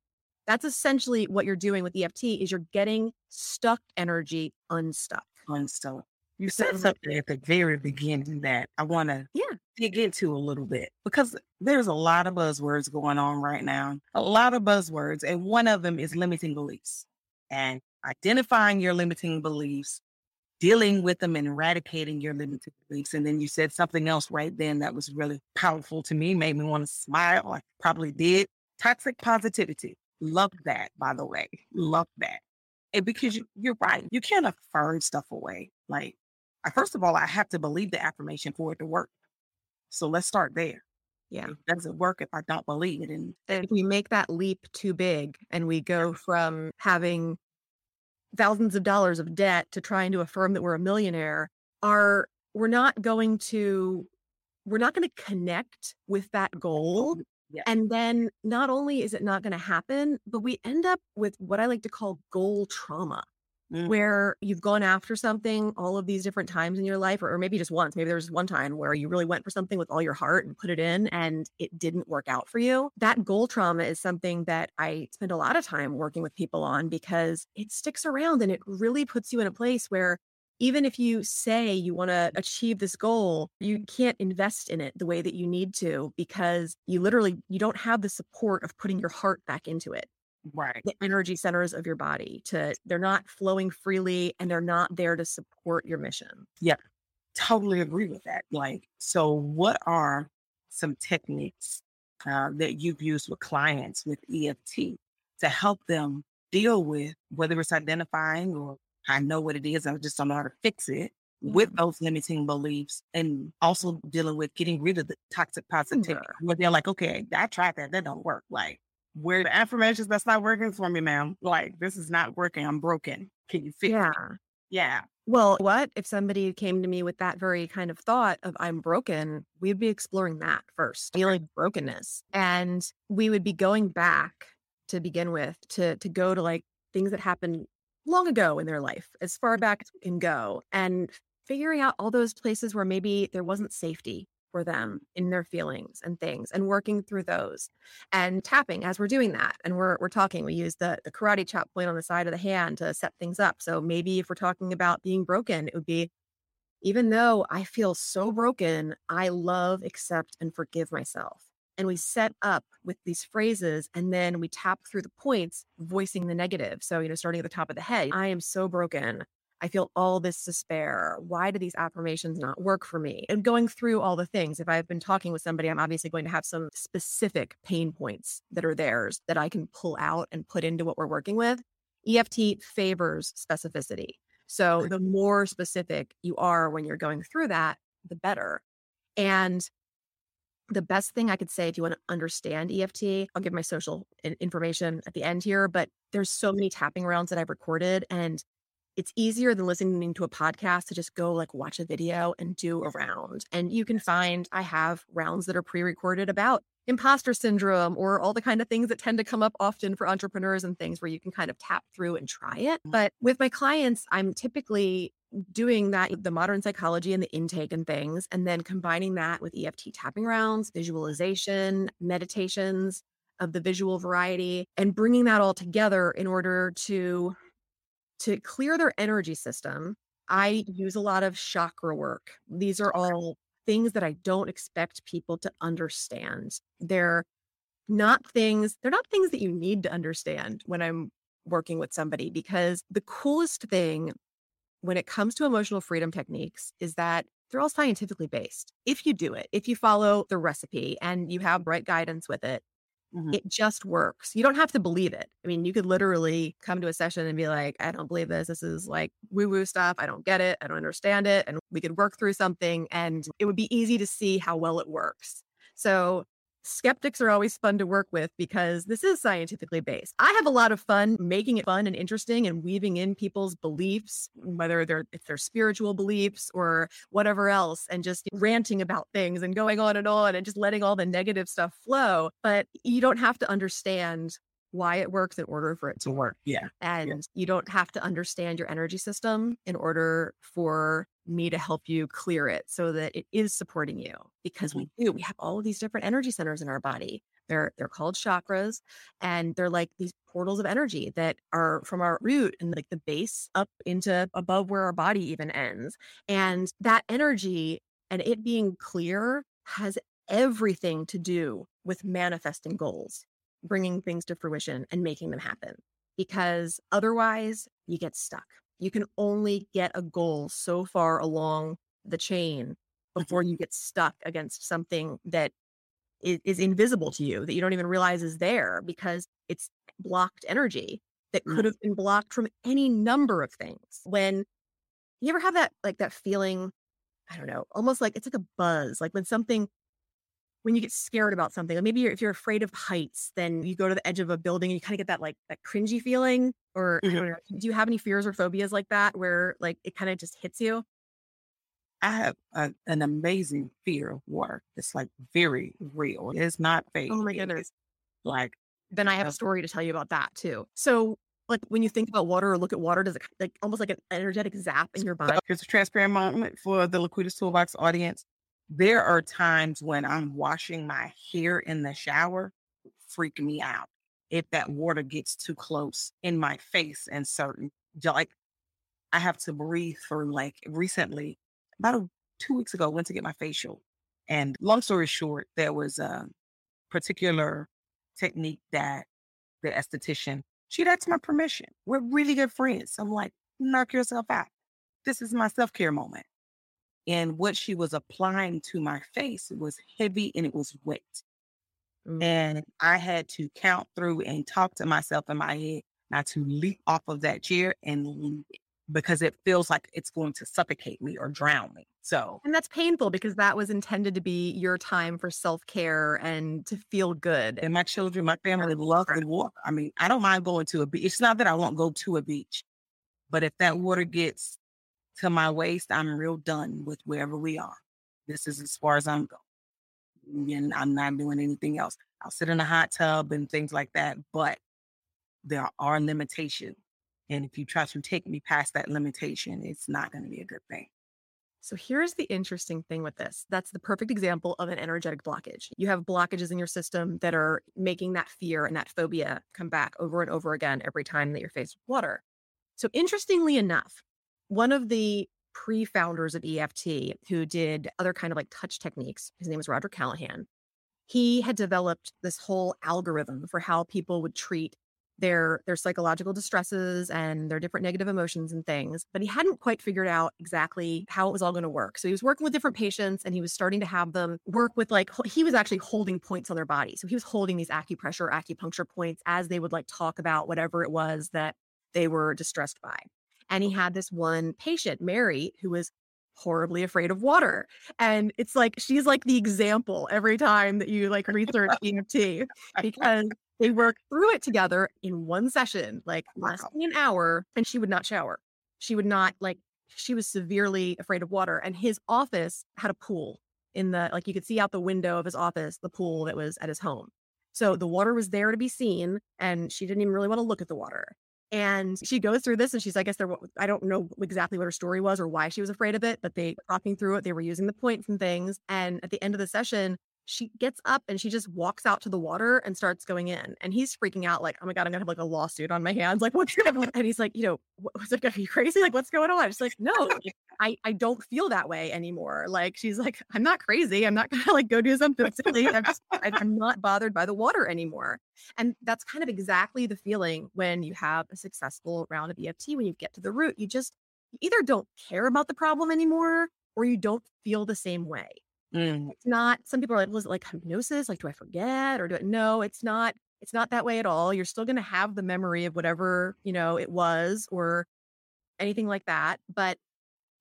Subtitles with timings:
[0.48, 5.24] That's essentially what you're doing with EFT is you're getting stuck energy unstuck.
[5.48, 6.04] Unstuck.
[6.38, 9.44] you said something at the very beginning that I want to Yeah.
[9.78, 13.98] Dig into a little bit because there's a lot of buzzwords going on right now,
[14.14, 17.06] a lot of buzzwords, and one of them is limiting beliefs
[17.50, 20.02] and identifying your limiting beliefs,
[20.60, 23.14] dealing with them and eradicating your limiting beliefs.
[23.14, 26.56] And then you said something else right then that was really powerful to me, made
[26.56, 27.54] me want to smile.
[27.54, 28.48] I probably did.
[28.82, 29.96] Toxic positivity.
[30.22, 31.48] Love that, by the way.
[31.74, 32.40] Love that.
[32.94, 35.72] And because you, you're right, you can't affirm stuff away.
[35.90, 36.16] Like,
[36.66, 39.10] uh, first of all, I have to believe the affirmation for it to work.
[39.90, 40.84] So let's start there.
[41.30, 41.48] Yeah.
[41.48, 43.10] It doesn't work if I don't believe it.
[43.10, 47.38] And if we make that leap too big and we go from having
[48.38, 51.50] thousands of dollars of debt to trying to affirm that we're a millionaire
[51.82, 54.06] are we're not going to
[54.66, 57.18] we're not going to connect with that goal
[57.68, 61.36] and then not only is it not going to happen but we end up with
[61.40, 63.24] what i like to call goal trauma
[63.72, 63.90] Mm.
[63.90, 67.38] where you've gone after something all of these different times in your life or, or
[67.38, 69.92] maybe just once maybe there was one time where you really went for something with
[69.92, 73.24] all your heart and put it in and it didn't work out for you that
[73.24, 76.90] goal trauma is something that i spend a lot of time working with people on
[76.90, 80.18] because it sticks around and it really puts you in a place where
[80.60, 84.94] even if you say you want to achieve this goal you can't invest in it
[84.98, 88.76] the way that you need to because you literally you don't have the support of
[88.78, 90.06] putting your heart back into it
[90.54, 90.82] right.
[90.86, 95.16] the energy centers of your body to they're not flowing freely and they're not there
[95.16, 96.76] to support your mission Yeah.
[97.38, 98.46] Totally agree with that.
[98.50, 100.30] Like, so what are
[100.70, 101.82] some techniques
[102.26, 104.96] uh, that you've used with clients with EFT
[105.42, 106.24] to help them
[106.54, 108.78] deal with whether it's identifying or
[109.10, 111.12] I know what it is, I just don't know how to fix it
[111.42, 116.36] with those limiting beliefs and also dealing with getting rid of the toxic positivity Sure.
[116.40, 118.46] where they're like, okay, I tried that, that don't work.
[118.50, 118.80] Like,
[119.16, 121.38] where the affirmations that's not working for me, ma'am.
[121.42, 122.66] Like, this is not working.
[122.68, 123.32] I'm broken.
[123.50, 124.38] Can you fix yeah it?
[124.70, 125.02] Yeah.
[125.28, 128.80] well what if somebody came to me with that very kind of thought of i'm
[128.82, 134.34] broken we'd be exploring that first feeling brokenness and we would be going back
[134.88, 137.66] to begin with to to go to like things that happened
[138.08, 141.12] long ago in their life as far back as we can go and
[141.48, 146.00] figuring out all those places where maybe there wasn't safety for them in their feelings
[146.02, 147.70] and things and working through those
[148.14, 151.46] and tapping as we're doing that and we're we're talking we use the the karate
[151.46, 153.58] chop point on the side of the hand to set things up.
[153.60, 156.10] So maybe if we're talking about being broken it would be
[156.82, 161.44] even though i feel so broken i love accept and forgive myself.
[161.78, 166.28] And we set up with these phrases and then we tap through the points voicing
[166.28, 166.78] the negative.
[166.82, 169.26] So you know starting at the top of the head i am so broken
[169.62, 171.18] I feel all this despair.
[171.20, 173.26] Why do these affirmations not work for me?
[173.30, 174.60] And going through all the things.
[174.60, 178.42] If I've been talking with somebody, I'm obviously going to have some specific pain points
[178.52, 181.62] that are theirs that I can pull out and put into what we're working with.
[182.08, 184.16] EFT favors specificity.
[184.48, 188.62] So the more specific you are when you're going through that, the better.
[189.18, 189.68] And
[190.70, 193.62] the best thing I could say if you want to understand EFT, I'll give my
[193.62, 194.06] social
[194.40, 198.44] information at the end here, but there's so many tapping rounds that I've recorded and
[198.98, 202.56] it's easier than listening to a podcast to just go like watch a video and
[202.56, 203.46] do a round.
[203.52, 208.34] And you can find I have rounds that are pre-recorded about imposter syndrome or all
[208.34, 211.10] the kind of things that tend to come up often for entrepreneurs and things where
[211.10, 212.82] you can kind of tap through and try it.
[212.86, 212.92] Mm.
[212.92, 215.14] But with my clients, I'm typically
[215.52, 219.54] doing that the modern psychology and the intake and things and then combining that with
[219.58, 223.04] EFT tapping rounds, visualization, meditations
[223.42, 227.36] of the visual variety and bringing that all together in order to
[228.20, 229.96] to clear their energy system.
[230.30, 230.72] I mm-hmm.
[230.74, 232.32] use a lot of chakra work.
[232.50, 236.60] These are all things that I don't expect people to understand.
[236.80, 237.26] They're
[237.88, 241.12] not things, they're not things that you need to understand when I'm
[241.46, 244.14] working with somebody because the coolest thing
[244.82, 248.72] when it comes to emotional freedom techniques is that they're all scientifically based.
[248.86, 252.44] If you do it, if you follow the recipe and you have right guidance with
[252.44, 252.64] it,
[253.16, 253.36] Mhm.
[253.36, 254.32] it just works.
[254.36, 255.30] You don't have to believe it.
[255.44, 258.30] I mean, you could literally come to a session and be like, I don't believe
[258.30, 258.48] this.
[258.48, 259.96] This is like woo woo stuff.
[260.00, 260.58] I don't get it.
[260.62, 261.44] I don't understand it.
[261.48, 264.80] And we could work through something and it would be easy to see how well
[264.80, 265.44] it works.
[265.76, 266.26] So,
[266.66, 270.14] skeptics are always fun to work with because this is scientifically based.
[270.20, 273.56] I have a lot of fun making it fun and interesting and weaving in people's
[273.56, 279.42] beliefs, whether they're if they're spiritual beliefs or whatever else, and just ranting about things
[279.44, 282.30] and going on and on and just letting all the negative stuff flow.
[282.44, 284.38] But you don't have to understand
[284.72, 286.36] why it works in order for it to work.
[286.46, 286.68] Yeah.
[286.82, 287.16] And Yeah.
[287.34, 292.08] you don't have to understand your energy system in order for me to help you
[292.08, 294.14] clear it so that it is supporting you
[294.44, 294.86] because mm-hmm.
[294.98, 295.12] we do.
[295.12, 297.24] We have all of these different energy centers in our body.
[297.48, 298.82] They're they're called chakras
[299.22, 303.02] and they're like these portals of energy that are from our root and like the
[303.06, 305.96] base up into above where our body even ends.
[306.28, 309.98] And that energy and it being clear has
[310.30, 313.26] everything to do with manifesting goals
[313.66, 315.76] bringing things to fruition and making them happen
[316.18, 318.46] because otherwise you get stuck.
[318.80, 322.76] You can only get a goal so far along the chain
[323.16, 323.52] before mm-hmm.
[323.52, 325.52] you get stuck against something that
[326.22, 330.46] is, is invisible to you that you don't even realize is there because it's blocked
[330.48, 331.02] energy
[331.32, 334.02] that could have been blocked from any number of things.
[334.06, 334.46] When
[335.22, 336.72] you ever have that like that feeling,
[337.30, 339.68] I don't know, almost like it's like a buzz, like when something
[340.66, 343.64] when you get scared about something, like maybe you're, if you're afraid of heights, then
[343.64, 345.38] you go to the edge of a building and you kind of get that like
[345.50, 346.54] that cringy feeling.
[346.76, 347.20] Or Mhm.
[347.20, 350.12] don't know, do you have any fears or phobias like that where like it kind
[350.12, 350.84] of just hits you?
[352.02, 354.64] I have a, an amazing fear of water.
[354.76, 356.32] It's like very real.
[356.36, 357.12] It's not fake.
[357.12, 357.72] Oh my goodness.
[358.24, 358.54] Like,
[358.92, 360.68] Then I have a story to tell you about that too.
[360.74, 361.18] So
[361.50, 363.90] like when you think about water or look at water, does it like almost like
[363.90, 365.34] an energetic zap in your body?
[365.34, 368.26] so here's a transparent moment for the Laquita's Toolbox audience.
[368.70, 372.52] There are times when I'm washing my hair in the shower,
[373.08, 373.88] freak me out.
[374.32, 377.72] If that water gets too close in my face and certain,
[378.04, 378.30] like
[379.14, 381.38] I have to breathe for like recently,
[381.80, 383.82] about a, two weeks ago, went to get my facial.
[384.28, 386.26] And long story short, there was a
[386.90, 387.70] particular
[388.18, 389.06] technique that
[389.62, 391.68] the esthetician, she'd asked my permission.
[391.86, 392.94] We're really good friends.
[392.94, 394.48] So I'm like, knock yourself out.
[395.06, 396.26] This is my self care moment.
[397.08, 401.02] And what she was applying to my face was heavy and it was wet.
[402.08, 402.24] Mm.
[402.24, 405.82] And I had to count through and talk to myself in my head
[406.12, 408.60] not to leap off of that chair and leave it
[408.92, 411.88] because it feels like it's going to suffocate me or drown me.
[412.02, 416.16] So And that's painful because that was intended to be your time for self care
[416.22, 417.60] and to feel good.
[417.62, 419.54] and my children, my family love the water.
[419.66, 421.04] I mean, I don't mind going to a beach.
[421.04, 422.64] It's not that I won't go to a beach,
[423.32, 424.60] but if that water gets
[425.20, 427.78] to my waist, I'm real done with wherever we are.
[428.28, 430.48] This is as far as I'm going.
[430.48, 431.98] Mm, and I'm not doing anything else.
[432.22, 434.58] I'll sit in a hot tub and things like that, but
[435.44, 436.78] there are limitations.
[437.30, 440.42] And if you try to take me past that limitation, it's not going to be
[440.42, 440.88] a good thing.
[441.62, 443.48] So here's the interesting thing with this.
[443.50, 445.70] That's the perfect example of an energetic blockage.
[445.78, 449.70] You have blockages in your system that are making that fear and that phobia come
[449.70, 452.22] back over and over again every time that you're faced with water.
[452.76, 454.04] So interestingly enough,
[454.48, 459.48] one of the pre-founders of EFT who did other kind of like touch techniques, his
[459.48, 460.48] name was Roger Callahan.
[461.08, 464.76] He had developed this whole algorithm for how people would treat
[465.18, 469.82] their their psychological distresses and their different negative emotions and things but he hadn't quite
[469.82, 472.52] figured out exactly how it was all going to work so he was working with
[472.52, 475.78] different patients and he was starting to have them work with like he was actually
[475.78, 479.60] holding points on their body so he was holding these acupressure acupuncture points as they
[479.60, 481.56] would like talk about whatever it was that
[481.94, 482.98] they were distressed by
[483.50, 483.80] and he oh.
[483.80, 485.92] had this one patient mary who was
[486.38, 487.66] horribly afraid of water
[487.98, 492.46] and it's like she's like the example every time that you like research EFT
[492.82, 493.30] because
[493.60, 496.70] they worked through it together in one session, like less Wow.
[496.74, 498.40] than an hour, and she would not shower.
[498.80, 501.58] She would not like she was severely afraid of water.
[501.60, 503.40] And his office had a pool
[503.74, 506.36] in the like you could see out the window of his office, the pool that
[506.36, 507.10] was at his home.
[507.54, 510.44] So the water was there to be seen, and she didn't even really want to
[510.44, 511.16] look at the water.
[511.52, 513.18] And she goes through this, and she's, I guess.
[513.58, 516.20] I don't know exactly what her story was or why she was afraid of it,
[516.22, 517.24] but they talking through it.
[517.24, 518.60] They were using the points and things.
[518.68, 522.02] And at the end of the session, she gets up and she just walks out
[522.02, 523.56] to the water and starts going in.
[523.62, 525.84] And he's freaking out, like, oh my God, I'm gonna have like a lawsuit on
[525.84, 526.22] my hands.
[526.26, 526.90] Like, what's going on?
[526.96, 528.82] And he's like, you know, what, what's like, are you crazy?
[528.82, 529.48] Like, what's going on?
[529.50, 532.46] She's like, no, like, I, I don't feel that way anymore.
[532.48, 534.08] Like, she's like, I'm not crazy.
[534.08, 535.68] I'm not gonna like go do something silly.
[535.68, 538.20] I'm just, I'm not bothered by the water anymore.
[538.58, 542.70] And that's kind of exactly the feeling when you have a successful round of EFT,
[542.70, 543.94] when you get to the root, you just
[544.32, 548.28] you either don't care about the problem anymore or you don't feel the same way
[548.74, 551.08] Mm, it's not some people are like was it like hypnosis?
[551.10, 554.06] Like do i forget or do it no it's not it's not that way at
[554.06, 554.34] all.
[554.34, 557.88] You're still going to have the memory of whatever you know it was or
[558.60, 559.78] anything like that but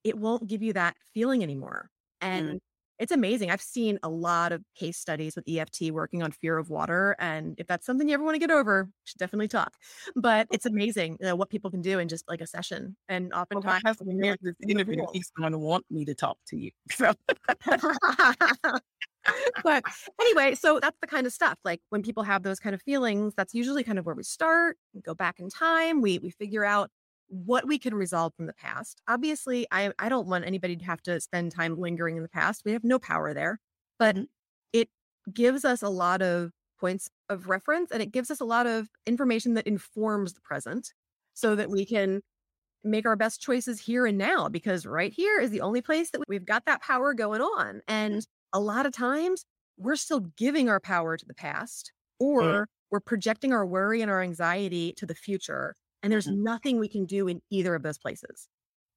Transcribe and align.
it 0.04 0.18
won't 0.18 0.48
give 0.48 0.62
you 0.62 0.72
that 0.74 0.96
feeling 1.14 1.42
anymore. 1.42 1.90
And 2.22 2.56
it's 2.98 3.12
amazing 3.12 3.50
i've 3.50 3.62
seen 3.62 3.98
a 4.02 4.08
lot 4.08 4.52
of 4.52 4.62
case 4.74 4.96
studies 4.96 5.36
with 5.36 5.44
eft 5.48 5.78
working 5.90 6.22
on 6.22 6.30
fear 6.30 6.58
of 6.58 6.70
water 6.70 7.16
and 7.18 7.54
if 7.58 7.66
that's 7.66 7.86
something 7.86 8.08
you 8.08 8.14
ever 8.14 8.24
want 8.24 8.34
to 8.34 8.38
get 8.38 8.50
over 8.50 8.88
should 9.04 9.18
definitely 9.18 9.48
talk 9.48 9.74
but 10.16 10.46
it's 10.50 10.66
amazing 10.66 11.16
you 11.20 11.26
know, 11.26 11.36
what 11.36 11.50
people 11.50 11.70
can 11.70 11.82
do 11.82 11.98
in 11.98 12.08
just 12.08 12.28
like 12.28 12.40
a 12.40 12.46
session 12.46 12.96
and 13.08 13.30
well, 13.32 13.46
my 13.62 13.76
oftentimes 13.76 13.98
when 14.00 14.18
you're, 14.18 14.32
like, 14.32 14.40
this 14.40 14.54
in 14.60 14.68
the 14.68 14.74
interview. 14.74 15.04
He's 15.12 15.30
going 15.30 15.52
to 15.52 15.58
want 15.58 15.84
me 15.90 16.04
to 16.04 16.14
talk 16.14 16.38
to 16.48 16.56
you. 16.56 16.70
So 16.90 17.12
but 19.64 19.84
anyway, 20.20 20.54
so 20.54 20.78
that's 20.80 20.98
the 21.00 21.06
kind 21.06 21.26
of 21.26 21.32
stuff. 21.32 21.58
Like 21.64 21.80
when 21.88 22.02
people 22.02 22.22
have 22.22 22.42
those 22.42 22.60
kind 22.60 22.74
of 22.74 22.82
feelings, 22.82 23.32
that's 23.36 23.54
usually 23.54 23.82
kind 23.82 23.98
of 23.98 24.06
where 24.06 24.14
we 24.14 24.22
start. 24.22 24.76
We 24.94 25.00
go 25.00 25.14
back 25.14 25.40
in 25.40 25.48
time. 25.48 26.02
We 26.02 26.18
we 26.18 26.30
figure 26.30 26.64
out 26.64 26.90
what 27.34 27.66
we 27.66 27.78
can 27.78 27.94
resolve 27.94 28.32
from 28.36 28.46
the 28.46 28.52
past. 28.52 29.00
Obviously, 29.08 29.66
I 29.70 29.92
I 29.98 30.08
don't 30.08 30.28
want 30.28 30.46
anybody 30.46 30.76
to 30.76 30.84
have 30.84 31.02
to 31.02 31.20
spend 31.20 31.52
time 31.52 31.78
lingering 31.78 32.16
in 32.16 32.22
the 32.22 32.28
past. 32.28 32.62
We 32.64 32.72
have 32.72 32.84
no 32.84 32.98
power 32.98 33.34
there, 33.34 33.60
but 33.98 34.16
mm-hmm. 34.16 34.24
it 34.72 34.88
gives 35.32 35.64
us 35.64 35.82
a 35.82 35.88
lot 35.88 36.22
of 36.22 36.52
points 36.78 37.08
of 37.28 37.48
reference 37.48 37.90
and 37.90 38.02
it 38.02 38.12
gives 38.12 38.30
us 38.30 38.40
a 38.40 38.44
lot 38.44 38.66
of 38.66 38.88
information 39.06 39.54
that 39.54 39.66
informs 39.66 40.34
the 40.34 40.40
present 40.40 40.92
so 41.32 41.54
that 41.56 41.70
we 41.70 41.86
can 41.86 42.20
make 42.82 43.06
our 43.06 43.16
best 43.16 43.40
choices 43.40 43.80
here 43.80 44.06
and 44.06 44.18
now 44.18 44.48
because 44.48 44.84
right 44.84 45.12
here 45.12 45.40
is 45.40 45.50
the 45.50 45.62
only 45.62 45.80
place 45.80 46.10
that 46.10 46.20
we've 46.28 46.44
got 46.44 46.66
that 46.66 46.82
power 46.82 47.14
going 47.14 47.40
on. 47.40 47.80
And 47.88 48.26
a 48.52 48.60
lot 48.60 48.86
of 48.86 48.92
times 48.92 49.46
we're 49.78 49.96
still 49.96 50.20
giving 50.36 50.68
our 50.68 50.80
power 50.80 51.16
to 51.16 51.26
the 51.26 51.34
past 51.34 51.92
or 52.20 52.42
mm. 52.42 52.64
we're 52.90 53.00
projecting 53.00 53.52
our 53.52 53.64
worry 53.64 54.02
and 54.02 54.10
our 54.10 54.22
anxiety 54.22 54.92
to 54.98 55.06
the 55.06 55.14
future. 55.14 55.74
And 56.04 56.12
there's 56.12 56.28
mm. 56.28 56.36
nothing 56.36 56.78
we 56.78 56.88
can 56.88 57.06
do 57.06 57.26
in 57.28 57.40
either 57.50 57.74
of 57.74 57.82
those 57.82 57.98
places. 57.98 58.46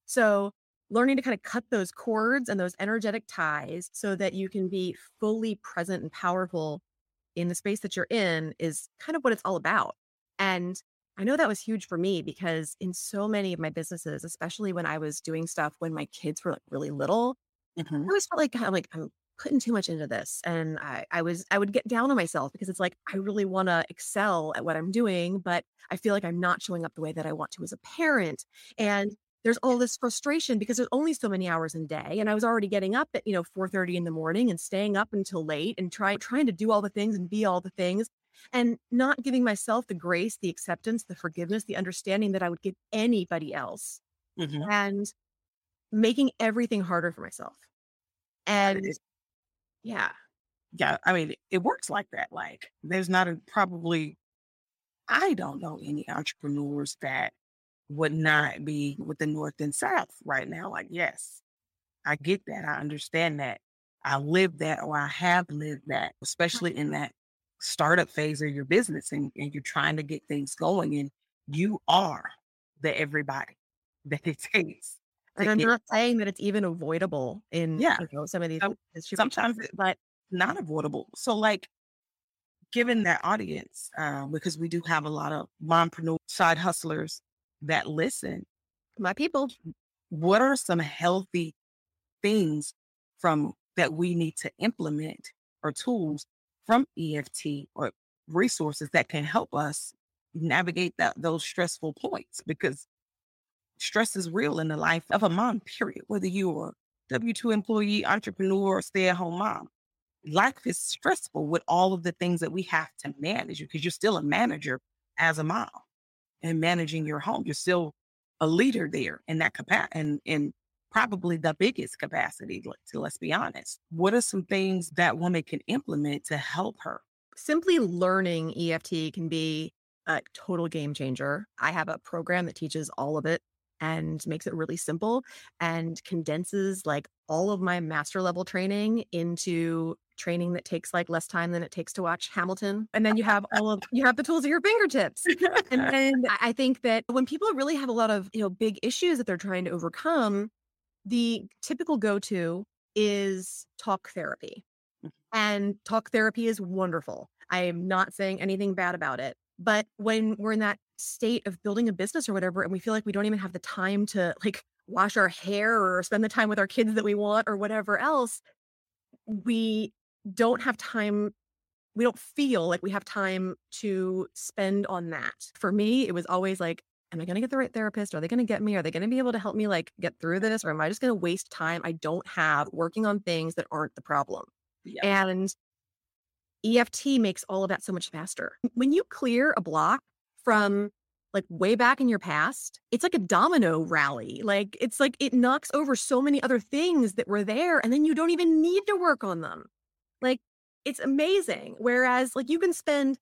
So, 0.05 0.51
learning 0.89 1.15
to 1.15 1.21
kind 1.21 1.33
of 1.33 1.41
cut 1.41 1.63
those 1.71 1.91
cords 1.91 2.49
and 2.49 2.59
those 2.59 2.75
energetic 2.79 3.23
ties 3.27 3.89
so 3.93 4.15
that 4.15 4.33
you 4.33 4.49
can 4.49 4.69
be 4.69 4.95
fully 5.19 5.59
present 5.63 6.03
and 6.03 6.11
powerful 6.11 6.81
in 7.35 7.47
the 7.47 7.55
space 7.55 7.79
that 7.81 7.95
you're 7.95 8.07
in 8.09 8.53
is 8.59 8.89
kind 8.99 9.15
of 9.15 9.23
what 9.23 9.33
it's 9.33 9.41
all 9.45 9.55
about. 9.55 9.95
And 10.37 10.81
I 11.17 11.23
know 11.23 11.37
that 11.37 11.47
was 11.47 11.59
huge 11.59 11.87
for 11.87 11.97
me 11.97 12.21
because 12.21 12.75
in 12.79 12.93
so 12.93 13.27
many 13.27 13.53
of 13.53 13.59
my 13.59 13.69
businesses, 13.69 14.23
especially 14.23 14.73
when 14.73 14.85
I 14.85 14.97
was 14.97 15.21
doing 15.21 15.47
stuff 15.47 15.75
when 15.79 15.93
my 15.93 16.05
kids 16.07 16.43
were 16.43 16.51
like 16.51 16.61
really 16.69 16.91
little, 16.91 17.37
mm-hmm. 17.79 17.95
I 17.95 17.99
always 17.99 18.27
felt 18.27 18.39
like 18.39 18.55
I'm 18.55 18.73
like 18.73 18.87
I'm 18.93 19.09
putting 19.37 19.59
too 19.59 19.71
much 19.71 19.89
into 19.89 20.07
this, 20.07 20.41
and 20.43 20.79
I, 20.79 21.05
I 21.11 21.21
was 21.21 21.45
I 21.51 21.57
would 21.57 21.71
get 21.73 21.87
down 21.87 22.09
on 22.09 22.15
myself 22.15 22.51
because 22.51 22.69
it's 22.69 22.79
like 22.79 22.95
I 23.11 23.17
really 23.17 23.45
want 23.45 23.67
to 23.67 23.85
excel 23.89 24.53
at 24.55 24.65
what 24.65 24.75
I'm 24.75 24.91
doing, 24.91 25.39
but 25.39 25.63
I 25.91 25.97
feel 25.97 26.13
like 26.13 26.25
I'm 26.25 26.39
not 26.39 26.61
showing 26.61 26.85
up 26.85 26.93
the 26.95 27.01
way 27.01 27.11
that 27.13 27.25
I 27.25 27.33
want 27.33 27.51
to 27.51 27.63
as 27.63 27.71
a 27.71 27.77
parent, 27.77 28.45
and 28.77 29.11
there's 29.43 29.57
all 29.57 29.77
this 29.77 29.95
frustration 29.95 30.59
because 30.59 30.77
there's 30.77 30.89
only 30.91 31.13
so 31.13 31.29
many 31.29 31.47
hours 31.47 31.73
in 31.73 31.83
a 31.83 31.87
day 31.87 32.17
and 32.19 32.29
i 32.29 32.33
was 32.33 32.43
already 32.43 32.67
getting 32.67 32.95
up 32.95 33.07
at 33.13 33.25
you 33.25 33.31
know 33.31 33.43
4.30 33.43 33.95
in 33.95 34.03
the 34.03 34.11
morning 34.11 34.49
and 34.49 34.59
staying 34.59 34.97
up 34.97 35.09
until 35.13 35.45
late 35.45 35.75
and 35.77 35.89
trying 35.89 36.17
trying 36.17 36.47
to 36.47 36.51
do 36.51 36.69
all 36.69 36.81
the 36.81 36.89
things 36.89 37.15
and 37.15 37.29
be 37.29 37.45
all 37.45 37.61
the 37.61 37.69
things 37.69 38.09
and 38.53 38.77
not 38.91 39.21
giving 39.21 39.43
myself 39.43 39.87
the 39.87 39.93
grace, 39.93 40.37
the 40.41 40.49
acceptance, 40.49 41.03
the 41.03 41.15
forgiveness, 41.15 41.63
the 41.63 41.75
understanding 41.75 42.31
that 42.33 42.43
I 42.43 42.49
would 42.49 42.61
give 42.61 42.75
anybody 42.91 43.53
else, 43.53 44.01
mm-hmm. 44.39 44.69
and 44.69 45.05
making 45.91 46.31
everything 46.39 46.81
harder 46.81 47.11
for 47.11 47.21
myself. 47.21 47.55
And 48.45 48.85
yeah. 49.87 50.09
Yeah. 50.73 50.97
I 51.05 51.13
mean, 51.13 51.33
it 51.49 51.59
works 51.63 51.89
like 51.89 52.07
that. 52.11 52.27
Like, 52.31 52.67
there's 52.83 53.09
not 53.09 53.27
a 53.29 53.39
probably, 53.47 54.17
I 55.07 55.33
don't 55.33 55.61
know 55.61 55.79
any 55.83 56.07
entrepreneurs 56.09 56.97
that 57.01 57.31
would 57.89 58.13
not 58.13 58.65
be 58.65 58.97
with 58.99 59.17
the 59.17 59.27
North 59.27 59.55
and 59.59 59.73
South 59.73 60.09
right 60.25 60.47
now. 60.47 60.69
Like, 60.69 60.87
yes, 60.89 61.41
I 62.05 62.17
get 62.17 62.41
that. 62.47 62.65
I 62.65 62.75
understand 62.79 63.39
that. 63.39 63.61
I 64.03 64.17
live 64.17 64.59
that 64.59 64.83
or 64.83 64.97
I 64.97 65.07
have 65.07 65.45
lived 65.49 65.83
that, 65.87 66.13
especially 66.21 66.75
in 66.75 66.91
that 66.91 67.13
startup 67.61 68.09
phase 68.09 68.41
of 68.41 68.49
your 68.49 68.65
business 68.65 69.11
and, 69.13 69.31
and 69.37 69.53
you're 69.53 69.63
trying 69.63 69.97
to 69.97 70.03
get 70.03 70.23
things 70.27 70.55
going 70.55 70.95
and 70.97 71.11
you 71.47 71.79
are 71.87 72.29
the 72.81 72.99
everybody 72.99 73.57
that 74.05 74.27
it 74.27 74.39
takes. 74.53 74.96
And 75.37 75.49
I'm 75.49 75.57
not 75.57 75.81
saying 75.91 76.17
that 76.17 76.27
it's 76.27 76.39
even 76.39 76.63
avoidable 76.63 77.43
in 77.51 77.79
yeah. 77.79 77.97
You 77.99 78.07
know, 78.11 78.25
some 78.25 78.41
of 78.41 78.49
these 78.49 78.61
um, 78.61 78.75
sometimes 78.95 79.59
it, 79.59 79.71
but 79.73 79.97
not 80.31 80.59
avoidable. 80.59 81.07
So 81.15 81.35
like 81.35 81.67
given 82.73 83.03
that 83.03 83.21
audience, 83.23 83.89
uh, 83.97 84.25
because 84.25 84.57
we 84.57 84.67
do 84.67 84.81
have 84.87 85.05
a 85.05 85.09
lot 85.09 85.31
of 85.31 85.47
mompreneur 85.63 86.17
side 86.27 86.57
hustlers 86.57 87.21
that 87.61 87.87
listen. 87.87 88.45
My 88.99 89.13
people. 89.13 89.49
What 90.09 90.41
are 90.41 90.55
some 90.55 90.79
healthy 90.79 91.53
things 92.21 92.73
from 93.19 93.53
that 93.75 93.93
we 93.93 94.15
need 94.15 94.37
to 94.37 94.51
implement 94.59 95.31
or 95.63 95.71
tools 95.71 96.25
from 96.65 96.85
EFT 96.97 97.67
or 97.75 97.91
resources 98.27 98.89
that 98.93 99.09
can 99.09 99.23
help 99.23 99.53
us 99.53 99.93
navigate 100.33 100.93
that 100.97 101.13
those 101.17 101.43
stressful 101.43 101.93
points 101.93 102.41
because 102.45 102.87
stress 103.77 104.15
is 104.15 104.29
real 104.29 104.59
in 104.59 104.67
the 104.67 104.77
life 104.77 105.05
of 105.11 105.23
a 105.23 105.29
mom, 105.29 105.61
period. 105.61 106.03
Whether 106.07 106.27
you're 106.27 106.69
a 106.69 107.13
W 107.13 107.33
2 107.33 107.51
employee, 107.51 108.05
entrepreneur, 108.05 108.77
or 108.77 108.81
stay 108.81 109.09
at 109.09 109.15
home 109.15 109.37
mom, 109.37 109.69
life 110.25 110.65
is 110.65 110.77
stressful 110.77 111.47
with 111.47 111.63
all 111.67 111.93
of 111.93 112.03
the 112.03 112.11
things 112.13 112.39
that 112.41 112.51
we 112.51 112.63
have 112.63 112.89
to 112.99 113.13
manage 113.19 113.59
because 113.59 113.83
you're 113.83 113.91
still 113.91 114.17
a 114.17 114.23
manager 114.23 114.79
as 115.17 115.39
a 115.39 115.43
mom 115.43 115.69
and 116.41 116.59
managing 116.59 117.05
your 117.05 117.19
home. 117.19 117.43
You're 117.45 117.55
still 117.55 117.93
a 118.39 118.47
leader 118.47 118.89
there 118.91 119.21
in 119.27 119.39
that 119.39 119.53
capacity 119.53 119.99
and, 119.99 120.19
and 120.25 120.53
probably 120.91 121.37
the 121.37 121.55
biggest 121.57 121.99
capacity, 121.99 122.63
to 122.91 122.99
let's 122.99 123.17
be 123.17 123.33
honest. 123.33 123.79
What 123.91 124.13
are 124.13 124.21
some 124.21 124.43
things 124.43 124.89
that 124.91 125.17
woman 125.17 125.43
can 125.43 125.59
implement 125.67 126.25
to 126.25 126.37
help 126.37 126.77
her? 126.81 127.01
Simply 127.35 127.79
learning 127.79 128.53
EFT 128.57 129.13
can 129.13 129.29
be 129.29 129.73
a 130.07 130.21
total 130.33 130.67
game 130.67 130.93
changer. 130.93 131.47
I 131.59 131.71
have 131.71 131.89
a 131.89 131.99
program 131.99 132.45
that 132.45 132.55
teaches 132.55 132.89
all 132.97 133.17
of 133.17 133.25
it 133.25 133.41
and 133.81 134.25
makes 134.25 134.47
it 134.47 134.53
really 134.53 134.77
simple 134.77 135.23
and 135.59 136.03
condenses 136.03 136.85
like 136.85 137.07
all 137.29 137.51
of 137.51 137.61
my 137.61 137.79
master 137.79 138.21
level 138.21 138.45
training 138.45 139.03
into 139.11 139.95
training 140.17 140.53
that 140.53 140.65
takes 140.65 140.93
like 140.93 141.09
less 141.09 141.27
time 141.27 141.51
than 141.51 141.63
it 141.63 141.71
takes 141.71 141.93
to 141.93 142.03
watch 142.03 142.29
Hamilton. 142.33 142.87
And 142.93 143.05
then 143.05 143.17
you 143.17 143.23
have 143.23 143.45
all 143.55 143.69
of 143.71 143.81
you 143.91 144.05
have 144.05 144.15
the 144.15 144.23
tools 144.23 144.43
at 144.45 144.49
your 144.49 144.61
fingertips. 144.61 145.25
and 145.71 145.81
then 145.93 146.23
I 146.41 146.51
think 146.51 146.81
that 146.81 147.03
when 147.07 147.25
people 147.25 147.49
really 147.53 147.75
have 147.75 147.89
a 147.89 147.93
lot 147.93 148.09
of, 148.09 148.29
you 148.33 148.41
know, 148.41 148.49
big 148.49 148.79
issues 148.81 149.17
that 149.17 149.27
they're 149.27 149.37
trying 149.37 149.65
to 149.65 149.71
overcome, 149.71 150.49
the 151.05 151.43
typical 151.61 151.97
go 151.97 152.19
to 152.19 152.65
is 152.95 153.65
talk 153.77 154.09
therapy. 154.09 154.63
Mm. 155.05 155.09
And 155.33 155.75
talk 155.85 156.11
therapy 156.11 156.47
is 156.47 156.59
wonderful. 156.59 157.29
I 157.49 157.63
am 157.63 157.87
not 157.87 158.13
saying 158.13 158.41
anything 158.41 158.73
bad 158.73 158.95
about 158.95 159.19
it. 159.19 159.37
But 159.59 159.87
when 159.97 160.35
we're 160.37 160.53
in 160.53 160.59
that 160.59 160.79
state 160.97 161.45
of 161.47 161.61
building 161.63 161.89
a 161.89 161.93
business 161.93 162.29
or 162.29 162.33
whatever, 162.33 162.61
and 162.61 162.71
we 162.71 162.79
feel 162.79 162.93
like 162.93 163.05
we 163.05 163.11
don't 163.11 163.25
even 163.25 163.39
have 163.39 163.53
the 163.53 163.59
time 163.59 164.05
to 164.07 164.33
like 164.43 164.63
wash 164.87 165.17
our 165.17 165.27
hair 165.27 165.81
or 165.81 166.01
spend 166.03 166.23
the 166.23 166.29
time 166.29 166.49
with 166.49 166.59
our 166.59 166.67
kids 166.67 166.93
that 166.93 167.03
we 167.03 167.15
want 167.15 167.47
or 167.47 167.57
whatever 167.57 167.97
else, 167.97 168.41
we 169.25 169.93
don't 170.33 170.61
have 170.61 170.77
time. 170.77 171.33
We 171.95 172.03
don't 172.03 172.19
feel 172.19 172.67
like 172.67 172.83
we 172.83 172.91
have 172.91 173.05
time 173.05 173.55
to 173.73 174.27
spend 174.33 174.85
on 174.87 175.09
that. 175.09 175.51
For 175.55 175.71
me, 175.71 176.07
it 176.07 176.13
was 176.13 176.25
always 176.27 176.59
like, 176.59 176.83
am 177.11 177.21
I 177.21 177.25
going 177.25 177.35
to 177.35 177.41
get 177.41 177.49
the 177.49 177.57
right 177.57 177.73
therapist? 177.73 178.13
Are 178.13 178.21
they 178.21 178.27
going 178.27 178.39
to 178.39 178.43
get 178.43 178.61
me? 178.61 178.75
Are 178.75 178.83
they 178.83 178.91
going 178.91 179.01
to 179.01 179.09
be 179.09 179.17
able 179.17 179.31
to 179.31 179.39
help 179.39 179.55
me 179.55 179.67
like 179.67 179.91
get 179.99 180.13
through 180.21 180.39
this? 180.41 180.63
Or 180.63 180.69
am 180.69 180.81
I 180.81 180.89
just 180.89 181.01
going 181.01 181.09
to 181.11 181.15
waste 181.15 181.49
time 181.49 181.81
I 181.83 181.93
don't 181.93 182.25
have 182.27 182.69
working 182.71 183.05
on 183.05 183.19
things 183.21 183.55
that 183.55 183.67
aren't 183.71 183.95
the 183.95 184.01
problem? 184.01 184.45
Yeah. 184.83 185.05
And 185.05 185.53
EFT 186.65 187.19
makes 187.19 187.43
all 187.49 187.63
of 187.63 187.69
that 187.69 187.83
so 187.83 187.93
much 187.93 188.09
faster. 188.09 188.53
When 188.73 188.91
you 188.91 189.03
clear 189.09 189.53
a 189.55 189.61
block 189.61 190.01
from 190.43 190.89
like 191.33 191.45
way 191.49 191.75
back 191.75 192.01
in 192.01 192.09
your 192.09 192.19
past, 192.19 192.79
it's 192.91 193.03
like 193.03 193.13
a 193.13 193.19
domino 193.19 193.81
rally. 193.81 194.41
Like 194.43 194.77
it's 194.81 194.99
like 194.99 195.15
it 195.19 195.33
knocks 195.33 195.69
over 195.73 195.95
so 195.95 196.21
many 196.21 196.41
other 196.41 196.59
things 196.59 197.13
that 197.13 197.27
were 197.27 197.43
there 197.43 197.79
and 197.79 197.91
then 197.91 198.05
you 198.05 198.15
don't 198.15 198.31
even 198.31 198.61
need 198.61 198.83
to 198.87 198.95
work 198.95 199.23
on 199.23 199.41
them. 199.41 199.65
Like 200.21 200.39
it's 200.85 200.99
amazing. 200.99 201.75
Whereas 201.79 202.35
like 202.35 202.49
you 202.49 202.59
can 202.59 202.73
spend 202.73 203.17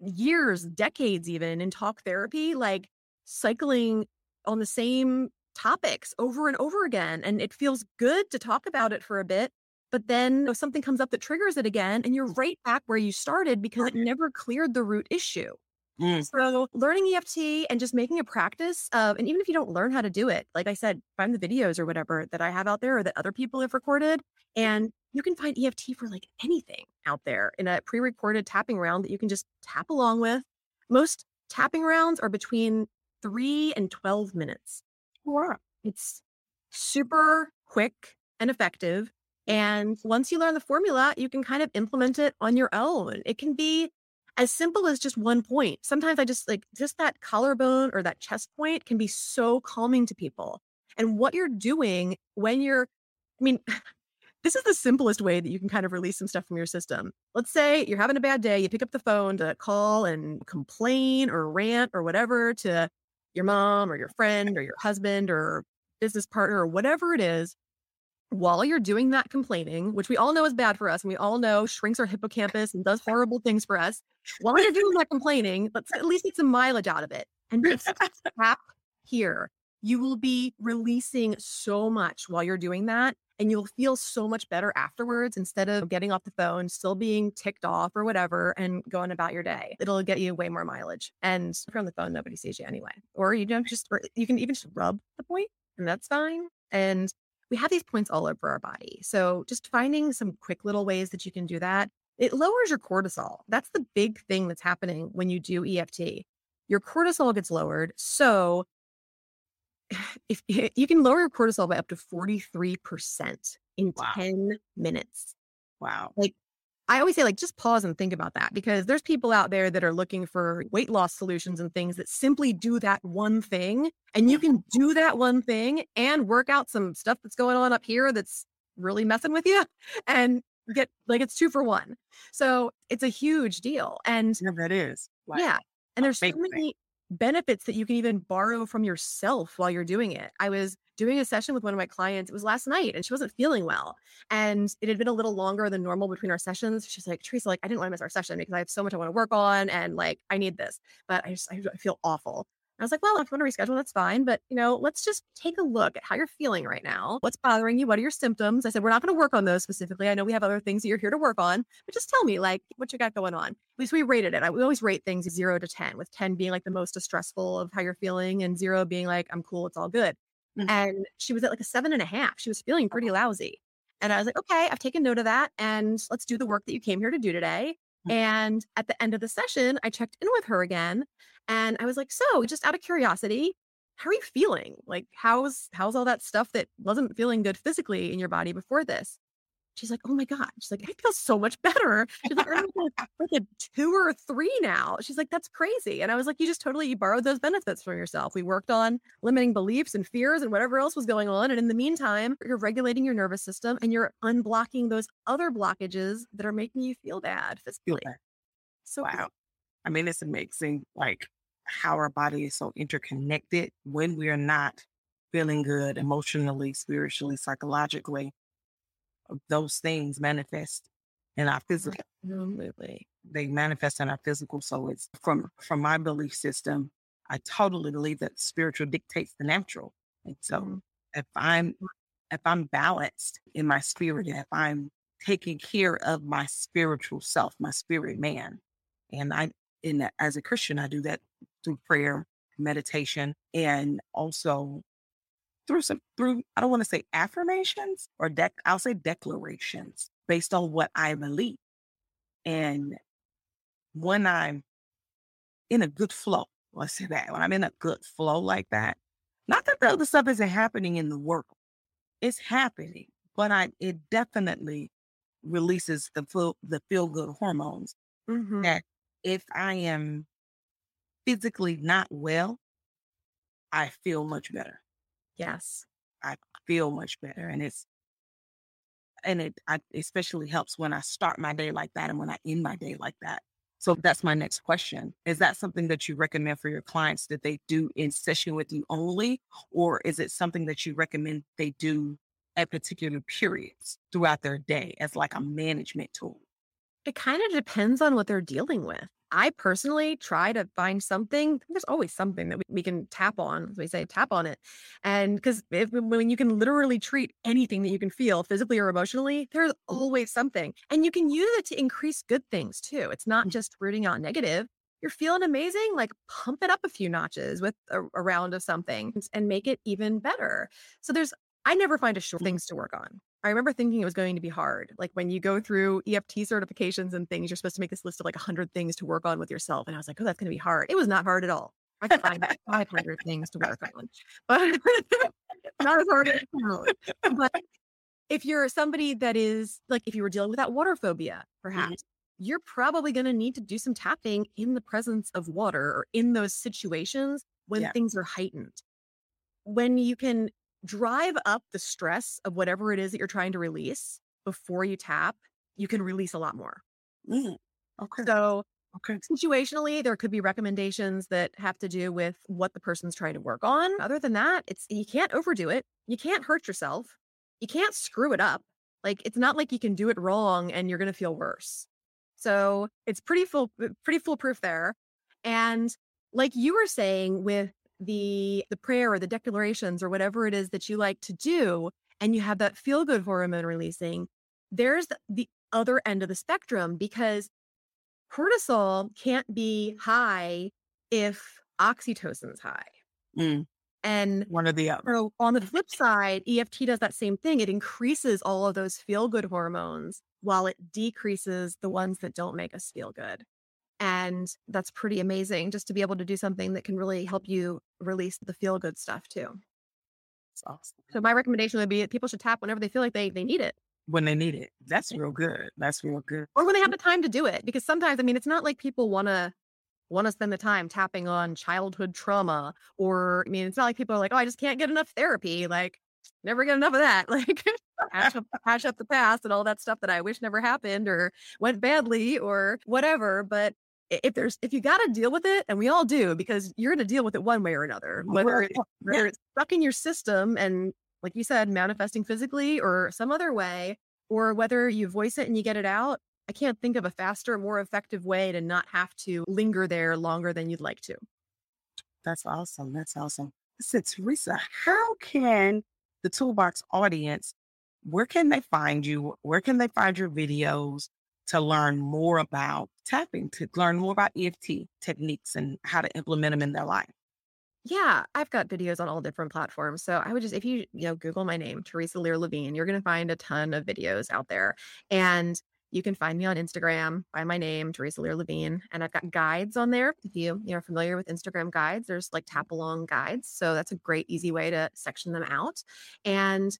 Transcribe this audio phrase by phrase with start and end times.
[0.00, 2.88] years, decades even in talk therapy, like
[3.24, 4.06] cycling
[4.46, 7.22] on the same topics over and over again.
[7.22, 9.52] And it feels good to talk about it for a bit.
[9.92, 12.98] But then if something comes up that triggers it again, and you're right back where
[12.98, 15.52] you started because it never cleared the root issue.
[16.00, 16.24] Mm.
[16.24, 19.92] So learning EFT and just making a practice of, and even if you don't learn
[19.92, 22.66] how to do it, like I said, find the videos or whatever that I have
[22.66, 24.20] out there or that other people have recorded
[24.56, 28.78] and you can find EFT for like anything out there in a pre recorded tapping
[28.78, 30.42] round that you can just tap along with.
[30.88, 32.86] Most tapping rounds are between
[33.20, 34.82] three and 12 minutes.
[35.24, 35.56] Wow.
[35.84, 36.22] It's
[36.70, 39.12] super quick and effective.
[39.50, 43.20] And once you learn the formula, you can kind of implement it on your own.
[43.26, 43.90] It can be
[44.36, 45.80] as simple as just one point.
[45.82, 50.06] Sometimes I just like just that collarbone or that chest point can be so calming
[50.06, 50.60] to people.
[50.96, 52.86] And what you're doing when you're,
[53.40, 53.58] I mean,
[54.44, 56.66] this is the simplest way that you can kind of release some stuff from your
[56.66, 57.10] system.
[57.34, 60.46] Let's say you're having a bad day, you pick up the phone to call and
[60.46, 62.88] complain or rant or whatever to
[63.34, 65.64] your mom or your friend or your husband or
[66.00, 67.56] business partner or whatever it is.
[68.30, 71.16] While you're doing that complaining, which we all know is bad for us, and we
[71.16, 74.02] all know shrinks our hippocampus and does horrible things for us.
[74.40, 77.64] While you're doing that complaining, let's at least get some mileage out of it and
[77.64, 77.88] just
[78.40, 78.58] tap
[79.04, 79.50] here.
[79.82, 84.48] You will be releasing so much while you're doing that and you'll feel so much
[84.50, 88.84] better afterwards instead of getting off the phone, still being ticked off or whatever, and
[88.90, 89.76] going about your day.
[89.80, 91.10] It'll get you way more mileage.
[91.22, 92.90] And if you're on the phone, nobody sees you anyway.
[93.14, 96.48] Or you don't just, you can even just rub the point, and that's fine.
[96.70, 97.10] And
[97.50, 99.00] we have these points all over our body.
[99.02, 101.90] So just finding some quick little ways that you can do that.
[102.18, 103.38] It lowers your cortisol.
[103.48, 106.24] That's the big thing that's happening when you do EFT.
[106.68, 107.92] Your cortisol gets lowered.
[107.96, 108.66] So
[110.28, 114.12] if eh, you can lower your cortisol by up to 43% in wow.
[114.14, 115.34] 10 minutes.
[115.80, 116.12] Wow.
[116.16, 116.34] Like
[116.90, 119.70] I always say, like, just pause and think about that because there's people out there
[119.70, 123.92] that are looking for weight loss solutions and things that simply do that one thing.
[124.12, 127.72] And you can do that one thing and work out some stuff that's going on
[127.72, 128.44] up here that's
[128.76, 129.64] really messing with you
[130.08, 130.42] and
[130.74, 131.94] get like it's two for one.
[132.32, 133.98] So it's a huge deal.
[134.04, 135.08] And yeah, that is.
[135.28, 135.36] Wow.
[135.38, 135.58] Yeah.
[135.94, 136.74] And there's so many
[137.10, 140.30] benefits that you can even borrow from yourself while you're doing it.
[140.38, 142.30] I was doing a session with one of my clients.
[142.30, 143.96] It was last night and she wasn't feeling well.
[144.30, 146.86] And it had been a little longer than normal between our sessions.
[146.86, 148.82] She's like, Teresa, like, I didn't want to miss our session because I have so
[148.82, 151.60] much I want to work on and like, I need this, but I just, I
[151.78, 152.46] feel awful.
[152.80, 154.24] I was like, well, if you want to reschedule, that's fine.
[154.24, 157.18] But, you know, let's just take a look at how you're feeling right now.
[157.20, 157.86] What's bothering you?
[157.86, 158.64] What are your symptoms?
[158.64, 160.08] I said, we're not going to work on those specifically.
[160.08, 162.24] I know we have other things that you're here to work on, but just tell
[162.24, 163.48] me, like, what you got going on.
[163.48, 164.42] At least we rated it.
[164.42, 167.60] I, we always rate things zero to 10, with 10 being like the most distressful
[167.60, 170.16] of how you're feeling and zero being like, I'm cool, it's all good.
[170.58, 170.70] Mm-hmm.
[170.70, 172.34] And she was at like a seven and a half.
[172.38, 173.60] She was feeling pretty lousy.
[174.00, 175.52] And I was like, okay, I've taken note of that.
[175.58, 177.76] And let's do the work that you came here to do today.
[178.08, 178.12] Mm-hmm.
[178.12, 181.04] And at the end of the session, I checked in with her again
[181.48, 183.54] and I was like, so just out of curiosity,
[183.96, 184.76] how are you feeling?
[184.86, 188.84] Like, how's how's all that stuff that wasn't feeling good physically in your body before
[188.84, 189.18] this?
[189.80, 190.50] She's like, oh my God.
[190.60, 192.06] She's like, I feel so much better.
[192.28, 192.66] She's like, I'm
[193.18, 193.40] like a
[193.74, 194.98] two or three now.
[195.00, 196.02] She's like, that's crazy.
[196.02, 198.34] And I was like, you just totally you borrowed those benefits from yourself.
[198.34, 201.50] We worked on limiting beliefs and fears and whatever else was going on.
[201.50, 206.20] And in the meantime, you're regulating your nervous system and you're unblocking those other blockages
[206.34, 208.02] that are making you feel bad physically.
[208.84, 209.28] So wow.
[209.86, 211.26] I mean, it's amazing, like
[211.64, 214.84] how our body is so interconnected when we are not
[215.32, 218.32] feeling good emotionally, spiritually, psychologically.
[219.48, 220.88] Those things manifest
[221.36, 222.00] in our physical.
[222.24, 223.06] Absolutely.
[223.30, 224.60] They manifest in our physical.
[224.60, 226.90] So it's from from my belief system,
[227.28, 229.92] I totally believe that spiritual dictates the natural.
[230.24, 230.76] And so mm-hmm.
[231.14, 231.74] if I'm
[232.30, 234.90] if I'm balanced in my spirit, if I'm
[235.24, 238.58] taking care of my spiritual self, my spirit man,
[239.12, 239.50] and I
[239.82, 241.20] in as a Christian, I do that
[241.64, 242.26] through prayer,
[242.58, 244.82] meditation, and also
[245.70, 250.52] through some through I don't want to say affirmations or dec I'll say declarations based
[250.52, 251.58] on what I believe.
[252.44, 252.96] And
[253.94, 254.64] when I'm
[255.70, 258.96] in a good flow, let's say that when I'm in a good flow like that,
[259.46, 261.44] not that the other stuff isn't happening in the world,
[262.20, 263.06] it's happening,
[263.36, 264.90] but I it definitely
[265.44, 267.94] releases the feel the feel good hormones
[268.28, 268.62] mm-hmm.
[268.62, 268.82] that
[269.22, 270.26] if I am
[271.24, 272.58] physically not well,
[273.70, 274.80] I feel much better.
[275.40, 275.86] Yes.
[276.22, 277.48] I feel much better.
[277.48, 277.86] And it's,
[279.24, 282.36] and it I, especially helps when I start my day like that and when I
[282.46, 283.42] end my day like that.
[283.78, 285.14] So that's my next question.
[285.24, 288.70] Is that something that you recommend for your clients that they do in session with
[288.72, 289.40] you only?
[289.72, 292.18] Or is it something that you recommend they do
[292.56, 296.40] at particular periods throughout their day as like a management tool?
[297.04, 299.06] It kind of depends on what they're dealing with.
[299.32, 301.60] I personally try to find something.
[301.68, 304.58] There's always something that we, we can tap on, as we say, tap on it.
[305.04, 309.48] And because when you can literally treat anything that you can feel physically or emotionally,
[309.52, 310.74] there's always something.
[310.90, 313.10] And you can use it to increase good things too.
[313.12, 313.50] It's not mm.
[313.50, 314.66] just rooting out negative.
[315.02, 318.62] You're feeling amazing, like pump it up a few notches with a, a round of
[318.62, 320.68] something and make it even better.
[321.00, 321.32] So there's,
[321.64, 323.20] I never find a short things to work on.
[323.42, 324.92] I remember thinking it was going to be hard.
[324.98, 328.20] Like when you go through EFT certifications and things, you're supposed to make this list
[328.20, 329.86] of like 100 things to work on with yourself.
[329.86, 330.86] And I was like, oh, that's going to be hard.
[330.90, 331.72] It was not hard at all.
[332.02, 334.08] I could find 500 things to work on,
[334.48, 334.60] but
[335.82, 336.92] not as hard as it sounds.
[337.36, 337.52] But
[338.28, 341.62] if you're somebody that is like, if you were dealing with that water phobia, mm-hmm.
[341.62, 342.44] perhaps, mm-hmm.
[342.44, 346.06] you're probably going to need to do some tapping in the presence of water or
[346.12, 347.92] in those situations when yeah.
[347.92, 348.82] things are heightened.
[349.64, 350.50] When you can
[350.84, 354.96] drive up the stress of whatever it is that you're trying to release before you
[354.96, 355.36] tap,
[355.76, 356.82] you can release a lot more.
[357.28, 357.56] Mm,
[358.02, 358.22] okay.
[358.24, 358.64] So
[358.96, 359.18] okay.
[359.32, 363.40] situationally, there could be recommendations that have to do with what the person's trying to
[363.40, 363.90] work on.
[364.00, 365.84] Other than that, it's you can't overdo it.
[366.06, 367.06] You can't hurt yourself.
[367.60, 368.62] You can't screw it up.
[369.04, 371.86] Like it's not like you can do it wrong and you're going to feel worse.
[372.36, 373.70] So it's pretty full,
[374.04, 374.94] pretty foolproof there.
[375.44, 375.94] And
[376.32, 380.70] like you were saying with the the prayer or the declarations or whatever it is
[380.70, 384.28] that you like to do, and you have that feel good hormone releasing,
[384.72, 387.48] there's the other end of the spectrum because
[388.32, 390.70] cortisol can't be high
[391.10, 392.82] if oxytocin's high.
[393.38, 393.66] Mm.
[394.02, 395.02] And one or the other.
[395.06, 397.60] So on the flip side, EFT does that same thing.
[397.60, 402.56] It increases all of those feel good hormones while it decreases the ones that don't
[402.56, 403.44] make us feel good.
[404.00, 407.46] And that's pretty amazing just to be able to do something that can really help
[407.46, 409.58] you release the feel good stuff too.
[410.52, 410.98] That's awesome.
[411.10, 413.44] So my recommendation would be that people should tap whenever they feel like they, they
[413.44, 413.74] need it.
[414.06, 414.70] When they need it.
[414.86, 415.70] That's real good.
[415.76, 416.46] That's real good.
[416.56, 417.64] Or when they have the time to do it.
[417.64, 419.52] Because sometimes, I mean, it's not like people want to
[420.10, 423.96] want to spend the time tapping on childhood trauma or i mean it's not like
[423.96, 426.00] people are like oh i just can't get enough therapy like
[426.42, 427.64] never get enough of that like
[428.10, 431.08] hash up, hash up the past and all that stuff that i wish never happened
[431.08, 433.74] or went badly or whatever but
[434.10, 436.92] if there's if you got to deal with it and we all do because you're
[436.94, 439.80] going to deal with it one way or another whether, it, whether it's stuck in
[439.82, 440.92] your system and
[441.22, 443.96] like you said manifesting physically or some other way
[444.28, 446.18] or whether you voice it and you get it out
[446.50, 450.16] I can't think of a faster, more effective way to not have to linger there
[450.16, 451.14] longer than you'd like to.
[452.24, 452.92] That's awesome.
[452.92, 453.52] That's awesome.
[453.78, 455.84] Listen, Teresa, how can
[456.24, 457.54] the Toolbox audience,
[458.02, 459.36] where can they find you?
[459.42, 461.08] Where can they find your videos
[461.50, 466.52] to learn more about tapping, to learn more about EFT techniques and how to implement
[466.52, 467.10] them in their life?
[467.84, 470.04] Yeah, I've got videos on all different platforms.
[470.04, 472.84] So I would just, if you, you know, Google my name, Teresa Lear Levine, you're
[472.84, 474.74] going to find a ton of videos out there.
[475.10, 475.60] And
[475.90, 479.30] you can find me on Instagram by my name, Teresa Lear Levine, and I've got
[479.30, 480.14] guides on there.
[480.22, 483.96] If you you're familiar with Instagram guides, there's like tap along guides, so that's a
[483.96, 485.82] great easy way to section them out.
[486.24, 486.70] And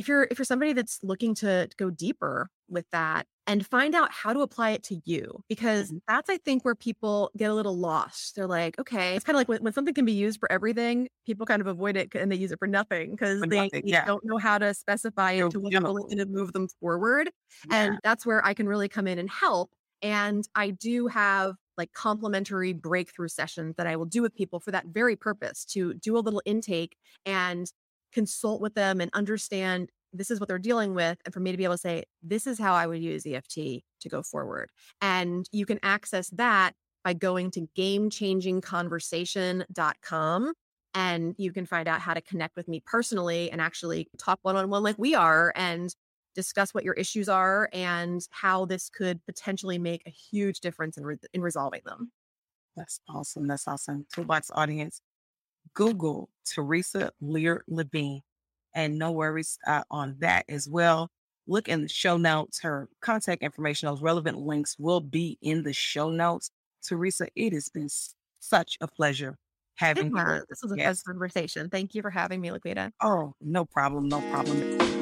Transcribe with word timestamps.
if 0.00 0.08
you're 0.08 0.26
if 0.30 0.38
you're 0.38 0.46
somebody 0.46 0.72
that's 0.72 0.98
looking 1.02 1.34
to, 1.34 1.68
go 1.76 1.90
deeper 1.90 2.48
with 2.68 2.86
that 2.90 3.26
and 3.46 3.66
find 3.66 3.94
out 3.94 4.10
how 4.10 4.32
to 4.32 4.40
apply 4.40 4.70
it 4.70 4.82
to 4.82 5.00
you 5.04 5.42
because 5.48 5.88
mm-hmm. 5.88 5.98
that's 6.08 6.30
i 6.30 6.36
think 6.38 6.64
where 6.64 6.74
people 6.74 7.30
get 7.36 7.50
a 7.50 7.54
little 7.54 7.76
lost 7.76 8.36
they're 8.36 8.46
like 8.46 8.78
okay 8.78 9.14
it's 9.14 9.24
kind 9.24 9.34
of 9.34 9.40
like 9.40 9.48
when, 9.48 9.62
when 9.62 9.72
something 9.72 9.92
can 9.92 10.04
be 10.04 10.12
used 10.12 10.38
for 10.38 10.50
everything 10.50 11.08
people 11.26 11.44
kind 11.44 11.60
of 11.60 11.66
avoid 11.66 11.96
it 11.96 12.14
and 12.14 12.30
they 12.30 12.36
use 12.36 12.52
it 12.52 12.58
for 12.58 12.68
nothing 12.68 13.10
because 13.10 13.40
they 13.42 13.62
nothing, 13.62 13.82
yeah. 13.86 14.04
don't 14.04 14.24
know 14.24 14.38
how 14.38 14.56
to 14.56 14.72
specify 14.72 15.32
it 15.32 15.50
to 15.50 15.60
what's 15.60 15.76
going 15.76 16.16
to 16.16 16.26
move 16.26 16.52
them 16.52 16.68
forward 16.80 17.28
yeah. 17.68 17.84
and 17.84 17.98
that's 18.04 18.24
where 18.24 18.44
i 18.46 18.54
can 18.54 18.68
really 18.68 18.88
come 18.88 19.06
in 19.06 19.18
and 19.18 19.28
help 19.30 19.70
and 20.02 20.44
i 20.54 20.70
do 20.70 21.08
have 21.08 21.56
like 21.76 21.92
complimentary 21.92 22.72
breakthrough 22.72 23.28
sessions 23.28 23.74
that 23.76 23.86
i 23.86 23.96
will 23.96 24.06
do 24.06 24.22
with 24.22 24.34
people 24.34 24.60
for 24.60 24.70
that 24.70 24.86
very 24.86 25.16
purpose 25.16 25.64
to 25.64 25.94
do 25.94 26.16
a 26.16 26.20
little 26.20 26.42
intake 26.46 26.96
and 27.26 27.72
consult 28.12 28.60
with 28.60 28.74
them 28.74 29.00
and 29.00 29.10
understand 29.14 29.88
this 30.12 30.30
is 30.30 30.40
what 30.40 30.48
they're 30.48 30.58
dealing 30.58 30.94
with 30.94 31.18
and 31.24 31.32
for 31.32 31.40
me 31.40 31.52
to 31.52 31.56
be 31.56 31.64
able 31.64 31.74
to 31.74 31.78
say 31.78 32.02
this 32.22 32.46
is 32.46 32.58
how 32.58 32.74
i 32.74 32.86
would 32.86 33.00
use 33.00 33.26
eft 33.26 33.56
to 34.00 34.08
go 34.08 34.22
forward. 34.22 34.70
And 35.00 35.48
you 35.52 35.64
can 35.66 35.78
access 35.82 36.30
that 36.30 36.72
by 37.04 37.12
going 37.14 37.52
to 37.52 37.68
gamechangingconversation.com 37.76 40.52
and 40.92 41.36
you 41.38 41.52
can 41.52 41.66
find 41.66 41.86
out 41.86 42.00
how 42.00 42.14
to 42.14 42.20
connect 42.20 42.56
with 42.56 42.66
me 42.66 42.82
personally 42.84 43.48
and 43.50 43.60
actually 43.60 44.08
talk 44.18 44.40
one-on-one 44.42 44.82
like 44.82 44.96
we 44.98 45.14
are 45.14 45.52
and 45.54 45.94
discuss 46.34 46.74
what 46.74 46.82
your 46.84 46.94
issues 46.94 47.28
are 47.28 47.68
and 47.72 48.26
how 48.30 48.64
this 48.64 48.88
could 48.88 49.24
potentially 49.26 49.78
make 49.78 50.02
a 50.06 50.10
huge 50.10 50.58
difference 50.60 50.96
in, 50.96 51.04
re- 51.04 51.18
in 51.32 51.42
resolving 51.42 51.82
them. 51.84 52.10
That's 52.76 52.98
awesome. 53.08 53.46
That's 53.46 53.68
awesome 53.68 54.06
toolbox 54.12 54.50
audience 54.54 55.00
google 55.74 56.28
teresa 56.44 57.10
lear 57.20 57.64
levine 57.68 58.22
and 58.74 58.98
no 58.98 59.12
worries 59.12 59.58
uh, 59.66 59.82
on 59.90 60.16
that 60.20 60.44
as 60.48 60.68
well. 60.68 61.10
Look 61.46 61.68
in 61.68 61.82
the 61.82 61.88
show 61.88 62.16
notes. 62.16 62.60
Her 62.60 62.88
contact 63.00 63.42
information, 63.42 63.88
those 63.88 64.02
relevant 64.02 64.38
links 64.38 64.76
will 64.78 65.00
be 65.00 65.38
in 65.42 65.62
the 65.62 65.72
show 65.72 66.10
notes. 66.10 66.50
Teresa, 66.86 67.28
it 67.34 67.52
has 67.52 67.68
been 67.68 67.88
such 68.38 68.78
a 68.80 68.86
pleasure 68.86 69.36
having 69.74 70.14
you. 70.14 70.42
This 70.48 70.62
was 70.62 70.72
a 70.72 70.76
yes. 70.76 71.02
conversation. 71.02 71.68
Thank 71.68 71.94
you 71.94 72.02
for 72.02 72.10
having 72.10 72.40
me, 72.40 72.50
Laquita. 72.50 72.92
Oh, 73.02 73.34
no 73.40 73.64
problem. 73.64 74.08
No 74.08 74.20
problem. 74.30 74.99